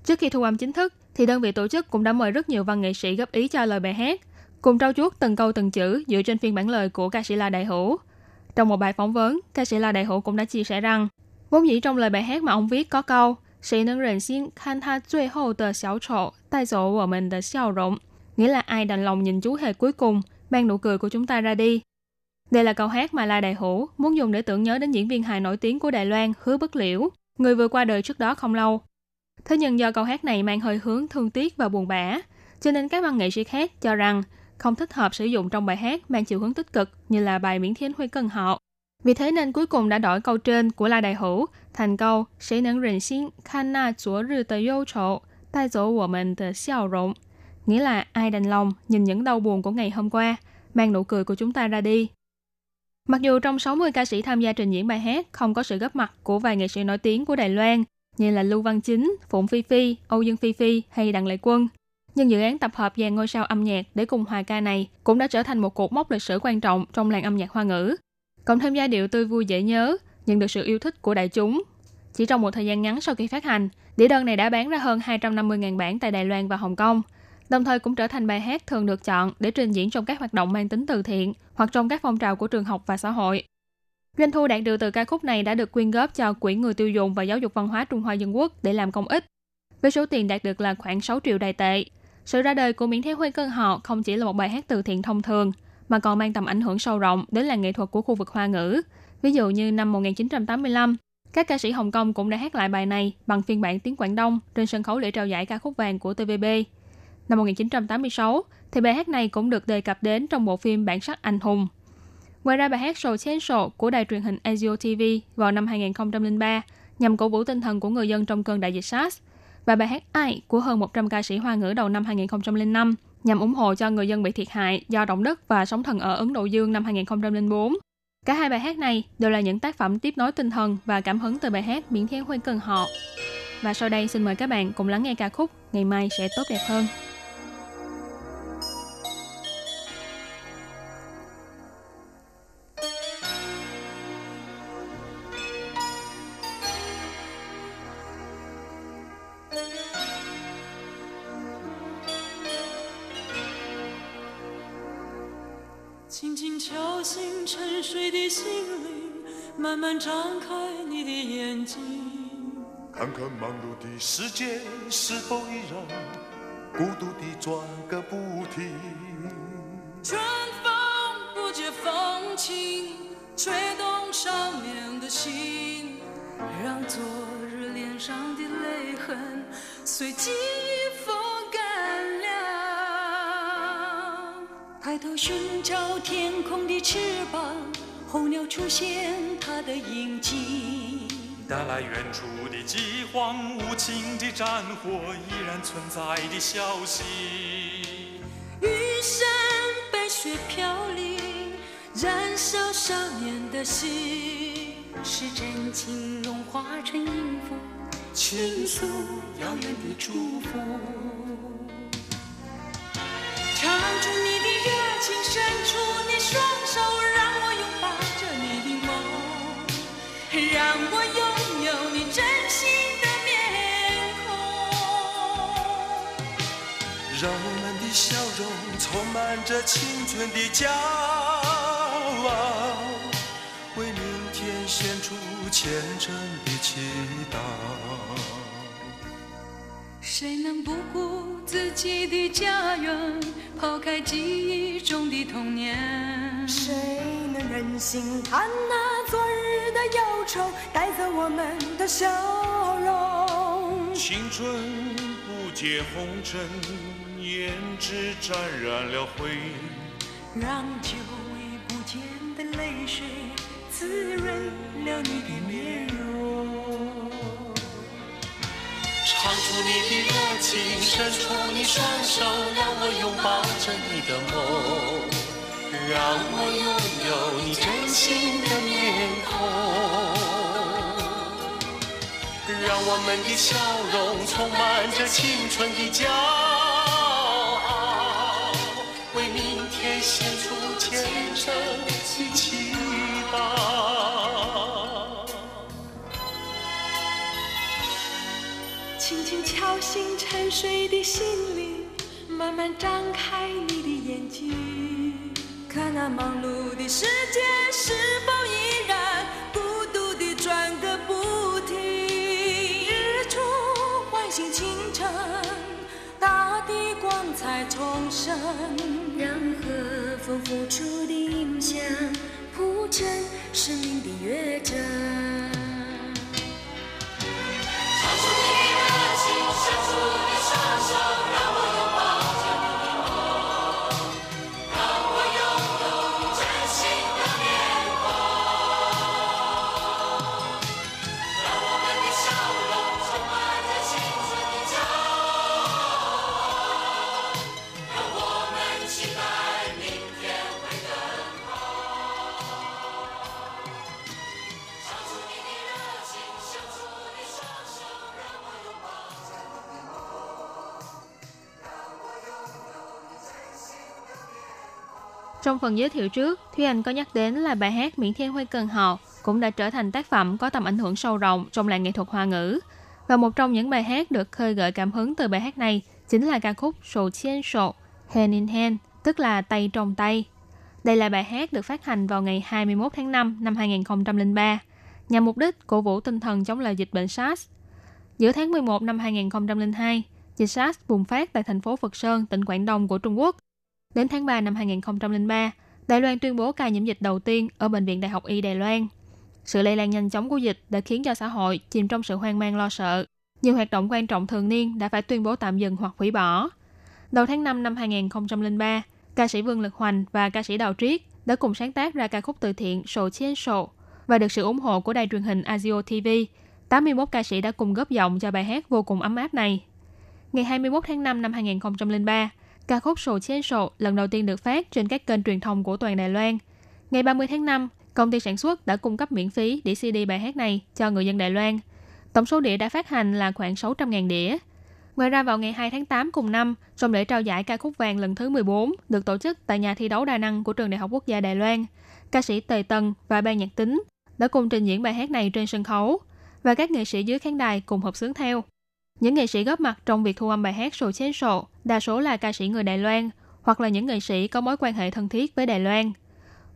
[0.04, 2.48] Trước khi thu âm chính thức, thì đơn vị tổ chức cũng đã mời rất
[2.48, 4.20] nhiều văn nghệ sĩ góp ý cho lời bài hát,
[4.62, 7.34] cùng trau chuốt từng câu từng chữ dựa trên phiên bản lời của ca sĩ
[7.34, 7.98] La Đại Hữu.
[8.56, 11.08] Trong một bài phỏng vấn, ca sĩ La Đại Hữu cũng đã chia sẻ rằng,
[11.50, 17.97] vốn dĩ trong lời bài hát mà ông viết có câu 谁能忍心看他最后的小丑带走我们的笑容?
[18.37, 21.27] Nghĩa là ai đành lòng nhìn chú hề cuối cùng, mang nụ cười của chúng
[21.27, 21.81] ta ra đi.
[22.51, 25.07] Đây là câu hát mà La Đại Hữu muốn dùng để tưởng nhớ đến diễn
[25.07, 28.19] viên hài nổi tiếng của Đài Loan Hứa Bất Liễu, người vừa qua đời trước
[28.19, 28.81] đó không lâu.
[29.45, 32.17] Thế nhưng do câu hát này mang hơi hướng thương tiếc và buồn bã,
[32.61, 34.23] cho nên các văn nghệ sĩ khác cho rằng
[34.57, 37.39] không thích hợp sử dụng trong bài hát mang chiều hướng tích cực như là
[37.39, 38.59] bài Miễn Thiên Huy Cân Họ.
[39.03, 42.25] Vì thế nên cuối cùng đã đổi câu trên của La Đại Hữu thành câu
[42.39, 45.21] 谁能忍心看那昨日的忧愁
[45.51, 47.13] 带走我们的笑容
[47.65, 50.35] nghĩa là ai đành lòng nhìn những đau buồn của ngày hôm qua,
[50.73, 52.07] mang nụ cười của chúng ta ra đi.
[53.07, 55.77] Mặc dù trong 60 ca sĩ tham gia trình diễn bài hát không có sự
[55.77, 57.83] góp mặt của vài nghệ sĩ nổi tiếng của Đài Loan
[58.17, 61.37] như là Lưu Văn Chính, Phụng Phi Phi, Âu Dương Phi Phi hay Đặng Lệ
[61.41, 61.67] Quân,
[62.15, 64.89] nhưng dự án tập hợp dàn ngôi sao âm nhạc để cùng hòa ca này
[65.03, 67.51] cũng đã trở thành một cột mốc lịch sử quan trọng trong làng âm nhạc
[67.51, 67.95] hoa ngữ.
[68.44, 71.28] Cộng thêm giai điệu tươi vui dễ nhớ, nhận được sự yêu thích của đại
[71.28, 71.62] chúng.
[72.14, 74.68] Chỉ trong một thời gian ngắn sau khi phát hành, đĩa đơn này đã bán
[74.68, 77.02] ra hơn 250.000 bản tại Đài Loan và Hồng Kông,
[77.48, 80.18] đồng thời cũng trở thành bài hát thường được chọn để trình diễn trong các
[80.18, 82.96] hoạt động mang tính từ thiện hoặc trong các phong trào của trường học và
[82.96, 83.44] xã hội.
[84.18, 86.74] Doanh thu đạt được từ ca khúc này đã được quyên góp cho Quỹ người
[86.74, 89.24] tiêu dùng và giáo dục văn hóa Trung Hoa Dân Quốc để làm công ích.
[89.82, 91.84] Với số tiền đạt được là khoảng 6 triệu đài tệ.
[92.24, 94.64] Sự ra đời của Miễn Thế Huy Cơn Họ không chỉ là một bài hát
[94.68, 95.52] từ thiện thông thường,
[95.88, 98.28] mà còn mang tầm ảnh hưởng sâu rộng đến làng nghệ thuật của khu vực
[98.28, 98.82] Hoa ngữ.
[99.22, 100.96] Ví dụ như năm 1985,
[101.32, 103.96] các ca sĩ Hồng Kông cũng đã hát lại bài này bằng phiên bản tiếng
[103.96, 106.44] Quảng Đông trên sân khấu lễ trao giải ca khúc vàng của TVB.
[107.28, 111.00] Năm 1986, thì bài hát này cũng được đề cập đến trong bộ phim Bản
[111.00, 111.68] sắc anh hùng.
[112.44, 115.66] Ngoài ra bài hát Show Chén Sổ của đài truyền hình Azio TV vào năm
[115.66, 116.62] 2003
[116.98, 119.20] nhằm cổ vũ tinh thần của người dân trong cơn đại dịch SARS
[119.66, 122.94] và bài hát Ai của hơn 100 ca sĩ hoa ngữ đầu năm 2005
[123.24, 125.98] nhằm ủng hộ cho người dân bị thiệt hại do động đất và sóng thần
[125.98, 127.74] ở Ấn Độ Dương năm 2004.
[128.26, 131.00] Cả hai bài hát này đều là những tác phẩm tiếp nối tinh thần và
[131.00, 132.86] cảm hứng từ bài hát Miễn Thiên Hoan Cần Họ.
[133.62, 136.28] Và sau đây xin mời các bạn cùng lắng nghe ca khúc Ngày mai sẽ
[136.36, 136.86] tốt đẹp hơn.
[159.82, 160.46] 慢慢张开
[160.88, 161.76] 你的眼睛，
[162.94, 165.74] 看看忙碌的世界是否依然
[166.72, 167.58] 孤独地转
[167.88, 168.14] 个不
[168.54, 168.78] 停。
[170.04, 170.20] 春
[170.62, 170.72] 风
[171.34, 172.94] 不解风情，
[173.36, 174.30] 吹动少
[174.60, 175.96] 年的心，
[176.62, 177.02] 让昨
[177.50, 179.44] 日脸上的泪痕
[179.84, 181.12] 随记忆风
[181.50, 182.28] 干了。
[184.80, 187.00] 抬头寻找天空的翅
[187.32, 187.56] 膀，
[188.12, 191.08] 候鸟出现它的影迹。
[191.48, 197.02] 带来远处的饥荒，无情的战火依然存在的消息。
[198.60, 198.68] 玉
[199.00, 199.26] 山
[199.90, 201.54] 白雪飘零，
[201.94, 207.54] 燃烧少年的心，是真情融化成音符，
[208.12, 208.84] 倾诉
[209.40, 210.58] 遥远的祝福。
[213.54, 213.70] 唱
[214.02, 214.68] 出你的热
[215.00, 215.78] 情，伸出
[216.10, 216.78] 你双手，
[217.14, 217.21] 让
[227.92, 231.42] 笑容充满着青春的骄傲，
[233.76, 235.14] 为明天献出
[235.50, 236.14] 虔诚
[236.46, 236.80] 的祈
[237.30, 237.36] 祷。
[240.00, 243.20] 谁能不顾自己的家园，
[243.60, 246.48] 抛开记忆中的童年？
[246.48, 246.74] 谁
[247.30, 252.08] 能忍心看那昨日的忧愁带走我们的笑
[252.80, 253.94] 容？
[253.94, 256.40] 青春不解红尘，
[257.42, 259.30] 胭脂沾染了灰。
[260.32, 260.90] 让久
[261.34, 261.34] 违
[261.66, 262.00] 不见
[262.36, 263.02] 的泪水
[263.68, 264.46] 滋润
[264.84, 267.10] 了你的面容。
[269.04, 272.22] 唱出你的热情，伸出你双手，
[272.54, 274.32] 让我拥抱着你的梦，
[275.90, 275.98] 让
[276.30, 276.64] 我拥
[277.08, 277.10] 有
[277.42, 278.70] 你真心的面
[279.26, 279.30] 孔，
[282.64, 283.58] 让我们的笑
[283.92, 284.60] 容充满
[284.92, 286.71] 着青春的骄傲，
[290.02, 291.00] 献出虔
[291.36, 292.24] 诚的祈
[293.32, 293.36] 祷。
[298.98, 301.22] 轻轻敲醒沉睡的心
[301.56, 301.86] 灵，
[302.28, 305.32] 慢慢张开你的眼睛，
[305.68, 307.40] 看那忙碌的世界
[307.70, 307.92] 是
[308.26, 309.60] 否依然孤
[309.92, 311.76] 独地转个不停。
[312.88, 313.38] 日出
[314.10, 315.08] 唤醒清晨，
[316.18, 318.36] 大地光彩重生，
[319.16, 319.30] 让
[320.22, 321.80] 风付出的影响
[322.54, 323.04] 谱成
[323.52, 325.61] 生命的乐章。
[365.52, 368.44] Trong phần giới thiệu trước, Thúy Anh có nhắc đến là bài hát Miễn Thiên Huy
[368.44, 371.68] Cần Họ cũng đã trở thành tác phẩm có tầm ảnh hưởng sâu rộng trong
[371.68, 372.60] làng nghệ thuật hoa ngữ.
[373.08, 375.82] Và một trong những bài hát được khơi gợi cảm hứng từ bài hát này
[376.08, 377.74] chính là ca khúc Sổ Chiên Sổ,
[378.14, 380.24] Hand in Hand, tức là tay trong tay.
[380.84, 384.58] Đây là bài hát được phát hành vào ngày 21 tháng 5 năm 2003,
[385.08, 387.46] nhằm mục đích cổ vũ tinh thần chống lại dịch bệnh SARS.
[388.18, 390.02] Giữa tháng 11 năm 2002,
[390.36, 393.36] dịch SARS bùng phát tại thành phố Phật Sơn, tỉnh Quảng Đông của Trung Quốc.
[393.94, 395.50] Đến tháng 3 năm 2003,
[395.88, 398.40] Đài Loan tuyên bố ca nhiễm dịch đầu tiên ở Bệnh viện Đại học Y
[398.40, 398.86] Đài Loan.
[399.44, 402.16] Sự lây lan nhanh chóng của dịch đã khiến cho xã hội chìm trong sự
[402.16, 403.04] hoang mang lo sợ.
[403.42, 406.10] Nhiều hoạt động quan trọng thường niên đã phải tuyên bố tạm dừng hoặc hủy
[406.10, 406.48] bỏ.
[407.12, 408.82] Đầu tháng 5 năm 2003,
[409.14, 412.06] ca sĩ Vương Lực Hoành và ca sĩ Đào Triết đã cùng sáng tác ra
[412.06, 413.70] ca khúc từ thiện Sổ Chiến Sổ
[414.06, 416.08] và được sự ủng hộ của đài truyền hình Azio TV.
[416.68, 419.64] 81 ca sĩ đã cùng góp giọng cho bài hát vô cùng ấm áp này.
[420.32, 422.30] Ngày 21 tháng 5 năm 2003,
[422.66, 425.64] ca khúc Sổ chén Sổ lần đầu tiên được phát trên các kênh truyền thông
[425.64, 426.38] của toàn Đài Loan.
[426.90, 429.96] Ngày 30 tháng 5, công ty sản xuất đã cung cấp miễn phí đĩa CD
[430.08, 431.58] bài hát này cho người dân Đài Loan.
[432.12, 434.36] Tổng số đĩa đã phát hành là khoảng 600.000 đĩa.
[434.96, 437.78] Ngoài ra vào ngày 2 tháng 8 cùng năm, trong lễ trao giải ca khúc
[437.78, 440.70] vàng lần thứ 14 được tổ chức tại nhà thi đấu đa năng của Trường
[440.70, 441.64] Đại học Quốc gia Đài Loan,
[442.10, 443.82] ca sĩ Tề Tần và ban nhạc tính
[444.18, 446.00] đã cùng trình diễn bài hát này trên sân khấu
[446.42, 448.44] và các nghệ sĩ dưới khán đài cùng hợp xướng theo.
[449.00, 451.80] Những nghệ sĩ góp mặt trong việc thu âm bài hát Sổ Chén Sổ đa
[451.80, 453.10] số là ca sĩ người Đài Loan
[453.42, 455.92] hoặc là những nghệ sĩ có mối quan hệ thân thiết với Đài Loan.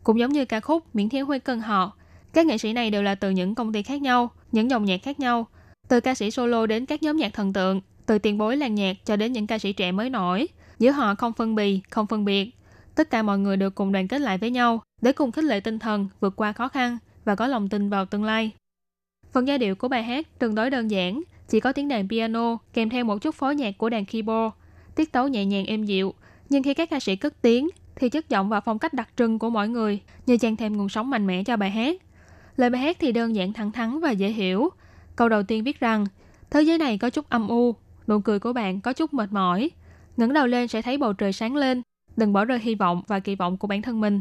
[0.02, 1.92] Cũng giống như ca khúc Miễn Thiếu Huy Cân Họ,
[2.32, 5.02] các nghệ sĩ này đều là từ những công ty khác nhau, những dòng nhạc
[5.02, 5.46] khác nhau,
[5.88, 8.96] từ ca sĩ solo đến các nhóm nhạc thần tượng, từ tiền bối làng nhạc
[9.04, 10.48] cho đến những ca sĩ trẻ mới nổi.
[10.78, 12.50] Giữa họ không phân bì, không phân biệt.
[12.94, 15.60] Tất cả mọi người đều cùng đoàn kết lại với nhau để cùng khích lệ
[15.60, 18.50] tinh thần, vượt qua khó khăn và có lòng tin vào tương lai.
[19.32, 22.56] Phần giai điệu của bài hát tương đối đơn giản, chỉ có tiếng đàn piano
[22.72, 24.54] kèm theo một chút phối nhạc của đàn keyboard,
[24.96, 26.14] tiết tấu nhẹ nhàng êm dịu.
[26.48, 29.38] Nhưng khi các ca sĩ cất tiếng, thì chất giọng và phong cách đặc trưng
[29.38, 31.96] của mỗi người như trang thêm nguồn sống mạnh mẽ cho bài hát.
[32.56, 34.68] Lời bài hát thì đơn giản thẳng thắn và dễ hiểu.
[35.16, 36.06] Câu đầu tiên viết rằng,
[36.50, 37.74] thế giới này có chút âm u,
[38.06, 39.70] nụ cười của bạn có chút mệt mỏi.
[40.16, 41.82] ngẩng đầu lên sẽ thấy bầu trời sáng lên,
[42.16, 44.20] đừng bỏ rơi hy vọng và kỳ vọng của bản thân mình.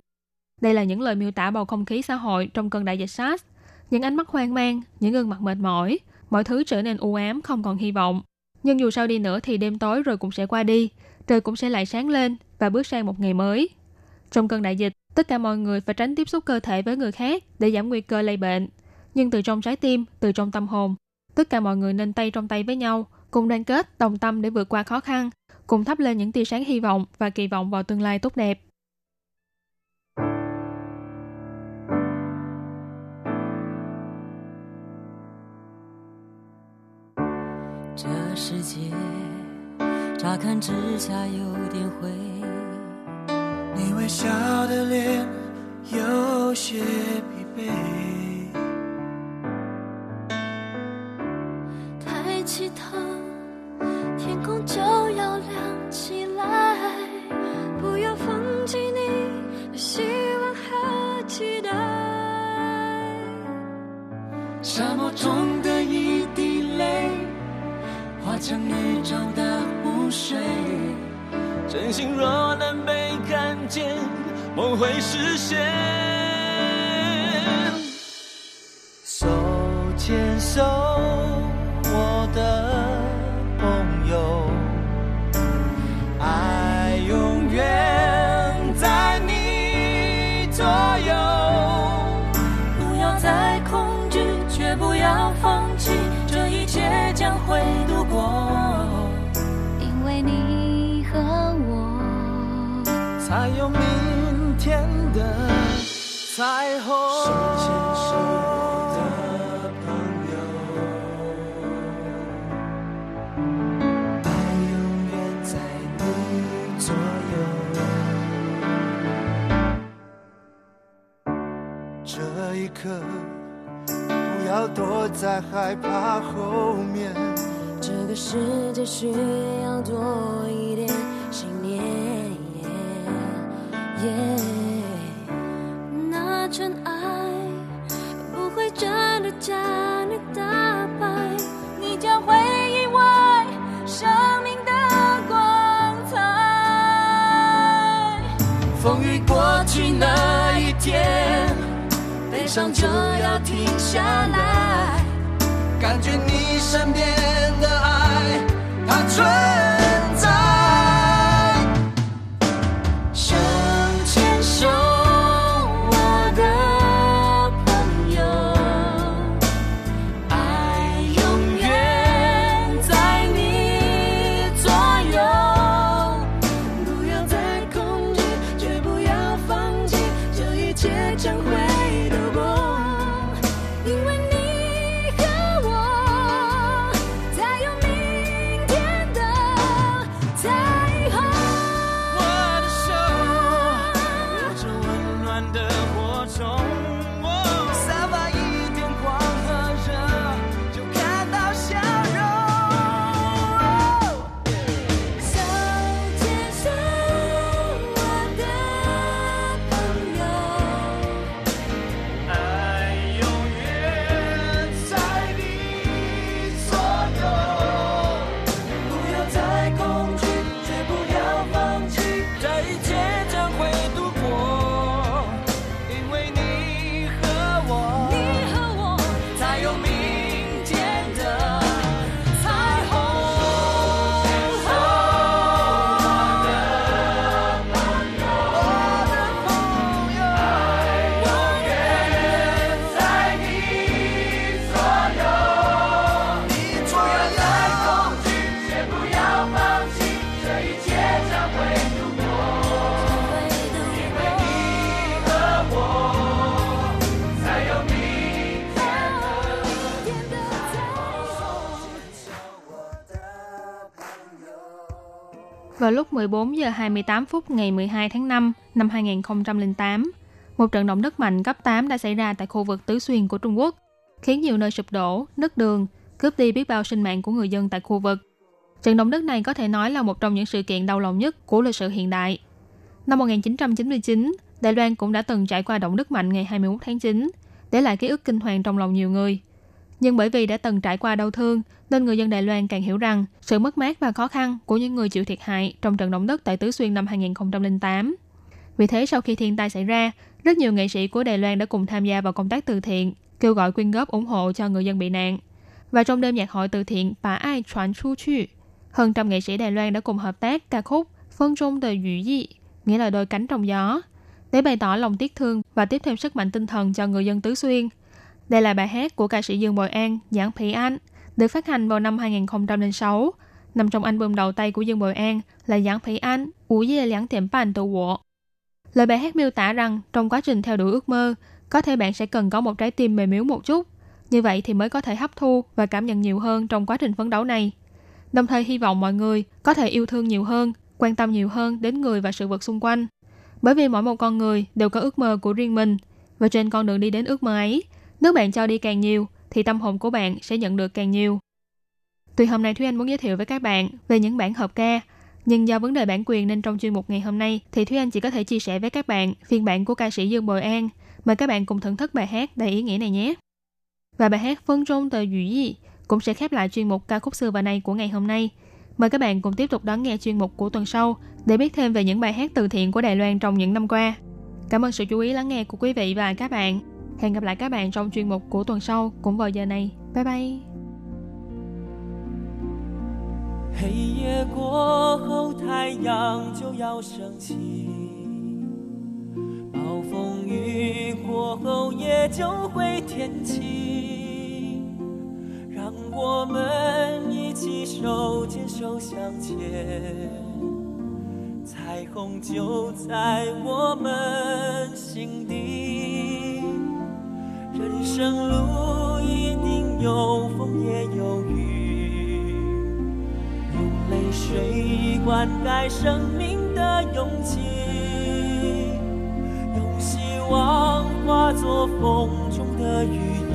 [0.62, 3.08] Đây là những lời miêu tả bầu không khí xã hội trong cơn đại dịch
[3.08, 3.44] SARS.
[3.90, 6.00] Những ánh mắt hoang mang, những gương mặt mệt mỏi,
[6.30, 8.22] mọi thứ trở nên u ám, không còn hy vọng.
[8.66, 10.90] Nhưng dù sao đi nữa thì đêm tối rồi cũng sẽ qua đi,
[11.28, 13.70] trời cũng sẽ lại sáng lên và bước sang một ngày mới.
[14.32, 16.98] Trong cơn đại dịch, tất cả mọi người phải tránh tiếp xúc cơ thể với
[16.98, 18.68] người khác để giảm nguy cơ lây bệnh.
[19.14, 20.96] Nhưng từ trong trái tim, từ trong tâm hồn,
[21.36, 24.42] tất cả mọi người nên tay trong tay với nhau, cùng đoàn kết, đồng tâm
[24.42, 25.30] để vượt qua khó khăn,
[25.68, 28.36] cùng thắp lên những tia sáng hy vọng và kỳ vọng vào tương lai tốt
[28.36, 28.65] đẹp.
[38.36, 38.92] 世界
[40.18, 41.40] 乍看之下有
[41.72, 42.10] 点灰，
[43.74, 44.28] 你微笑
[44.68, 45.26] 的脸
[45.94, 47.72] 有些疲惫。
[52.06, 52.98] 抬起头，
[54.18, 55.50] 天空就要亮
[55.90, 56.76] 起来，
[57.80, 58.28] 不要放
[58.68, 60.02] 弃你的希
[60.42, 61.70] 望和期待。
[64.62, 65.82] 沙漠中的
[71.86, 73.96] 真心若能被看见，
[74.56, 76.05] 梦会实现。
[105.16, 105.22] 的
[106.36, 106.88] 彩虹。
[107.24, 108.12] 手牵手
[109.64, 109.88] 的朋
[110.32, 110.34] 友，
[114.24, 114.28] 爱
[114.72, 114.76] 永
[115.10, 115.50] 远在
[115.98, 116.02] 你
[116.78, 116.86] 左
[117.32, 117.34] 右。
[122.04, 122.14] 这
[122.56, 122.78] 一刻，
[123.88, 127.16] 不要躲在害怕后面。
[127.82, 129.12] 这个世界需
[129.64, 130.90] 要多一点
[131.32, 131.82] 信念。
[133.98, 134.04] 那
[139.40, 140.42] 真的将你打
[141.00, 141.08] 败，
[141.80, 143.46] 你将会意外
[143.86, 144.08] 生
[144.44, 144.72] 命的
[145.28, 145.36] 光
[146.10, 146.14] 彩。
[148.82, 151.54] 风雨过去那一天，
[152.32, 155.04] 悲伤就要停下来，
[155.80, 157.06] 感觉你身边
[157.62, 158.40] 的爱，
[158.88, 159.26] 它存
[265.96, 270.12] lúc 14 giờ 28 phút ngày 12 tháng 5 năm 2008.
[270.58, 273.28] Một trận động đất mạnh cấp 8 đã xảy ra tại khu vực Tứ Xuyên
[273.28, 273.76] của Trung Quốc,
[274.22, 275.88] khiến nhiều nơi sụp đổ, nứt đường,
[276.18, 278.20] cướp đi biết bao sinh mạng của người dân tại khu vực.
[278.84, 281.18] Trận động đất này có thể nói là một trong những sự kiện đau lòng
[281.18, 282.40] nhất của lịch sử hiện đại.
[283.08, 287.00] Năm 1999, Đài Loan cũng đã từng trải qua động đất mạnh ngày 21 tháng
[287.00, 287.30] 9,
[287.72, 289.40] để lại ký ức kinh hoàng trong lòng nhiều người.
[290.00, 292.82] Nhưng bởi vì đã từng trải qua đau thương, nên người dân Đài Loan càng
[292.82, 295.98] hiểu rằng sự mất mát và khó khăn của những người chịu thiệt hại trong
[295.98, 298.16] trận động đất tại Tứ Xuyên năm 2008.
[298.78, 300.12] Vì thế sau khi thiên tai xảy ra,
[300.44, 302.80] rất nhiều nghệ sĩ của Đài Loan đã cùng tham gia vào công tác từ
[302.80, 305.38] thiện, kêu gọi quyên góp ủng hộ cho người dân bị nạn.
[305.92, 308.32] Và trong đêm nhạc hội từ thiện Bà Ai Chuan Chu Chu,
[308.92, 312.02] hơn trăm nghệ sĩ Đài Loan đã cùng hợp tác ca khúc Phân Trung Đời
[312.02, 312.48] Dụ Dị,
[312.86, 314.02] nghĩa là đôi cánh trong gió,
[314.52, 317.26] để bày tỏ lòng tiếc thương và tiếp thêm sức mạnh tinh thần cho người
[317.26, 317.90] dân Tứ Xuyên.
[318.50, 320.98] Đây là bài hát của ca sĩ Dương Bội An, Giảng Thị An,
[321.38, 323.34] được phát hành vào năm 2006,
[323.76, 327.06] nằm trong album đầu tay của Dương Bội An là Giảng Thị An, Ủ Dê
[327.06, 328.18] Lãng Tiệm Bàn Tự Wộ.
[328.94, 331.34] Lời bài hát miêu tả rằng trong quá trình theo đuổi ước mơ,
[331.70, 333.88] có thể bạn sẽ cần có một trái tim mềm yếu một chút.
[334.30, 336.98] Như vậy thì mới có thể hấp thu và cảm nhận nhiều hơn trong quá
[336.98, 337.72] trình phấn đấu này.
[338.34, 341.50] Đồng thời hy vọng mọi người có thể yêu thương nhiều hơn, quan tâm nhiều
[341.50, 343.08] hơn đến người và sự vật xung quanh.
[343.62, 345.98] Bởi vì mỗi một con người đều có ước mơ của riêng mình.
[346.40, 347.84] Và trên con đường đi đến ước mơ ấy,
[348.22, 351.12] nếu bạn cho đi càng nhiều, thì tâm hồn của bạn sẽ nhận được càng
[351.12, 351.40] nhiều.
[352.36, 354.76] Tuy hôm nay Thúy Anh muốn giới thiệu với các bạn về những bản hợp
[354.76, 355.02] ca,
[355.46, 357.98] nhưng do vấn đề bản quyền nên trong chuyên mục ngày hôm nay thì Thúy
[357.98, 360.46] Anh chỉ có thể chia sẻ với các bạn phiên bản của ca sĩ Dương
[360.46, 360.90] Bồi An.
[361.26, 363.34] Mời các bạn cùng thưởng thức bài hát đầy ý nghĩa này nhé.
[364.18, 365.76] Và bài hát Phân Trung Tờ dũy
[366.08, 368.50] cũng sẽ khép lại chuyên mục ca khúc xưa và nay của ngày hôm nay.
[368.98, 371.74] Mời các bạn cùng tiếp tục đón nghe chuyên mục của tuần sau để biết
[371.74, 374.16] thêm về những bài hát từ thiện của Đài Loan trong những năm qua.
[374.70, 376.95] Cảm ơn sự chú ý lắng nghe của quý vị và các bạn.
[377.19, 379.91] Hẹn gặp lại các bạn trong chuyên mục của tuần sau cũng vào giờ này.
[380.15, 380.59] Bye bye!
[383.83, 387.55] 黑夜过后，太阳就要升起；
[389.73, 394.85] 暴风雨过后，也就会天晴。
[395.71, 399.57] 让我们一起手牵手向前，
[401.65, 406.44] 彩虹就在我们心底。
[407.78, 412.56] 人生路一定有风也有雨，
[413.74, 417.60] 用泪水灌溉生命的勇气，
[419.76, 423.20] 用希望化作风中的羽
[423.52, 423.54] 翼，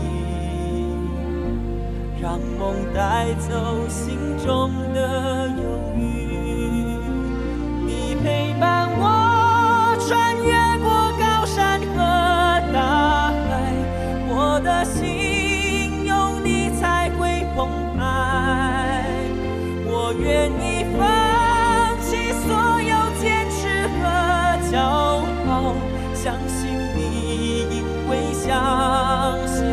[2.21, 5.80] 让梦带走心中的忧
[26.23, 29.65] 相信你，因为相信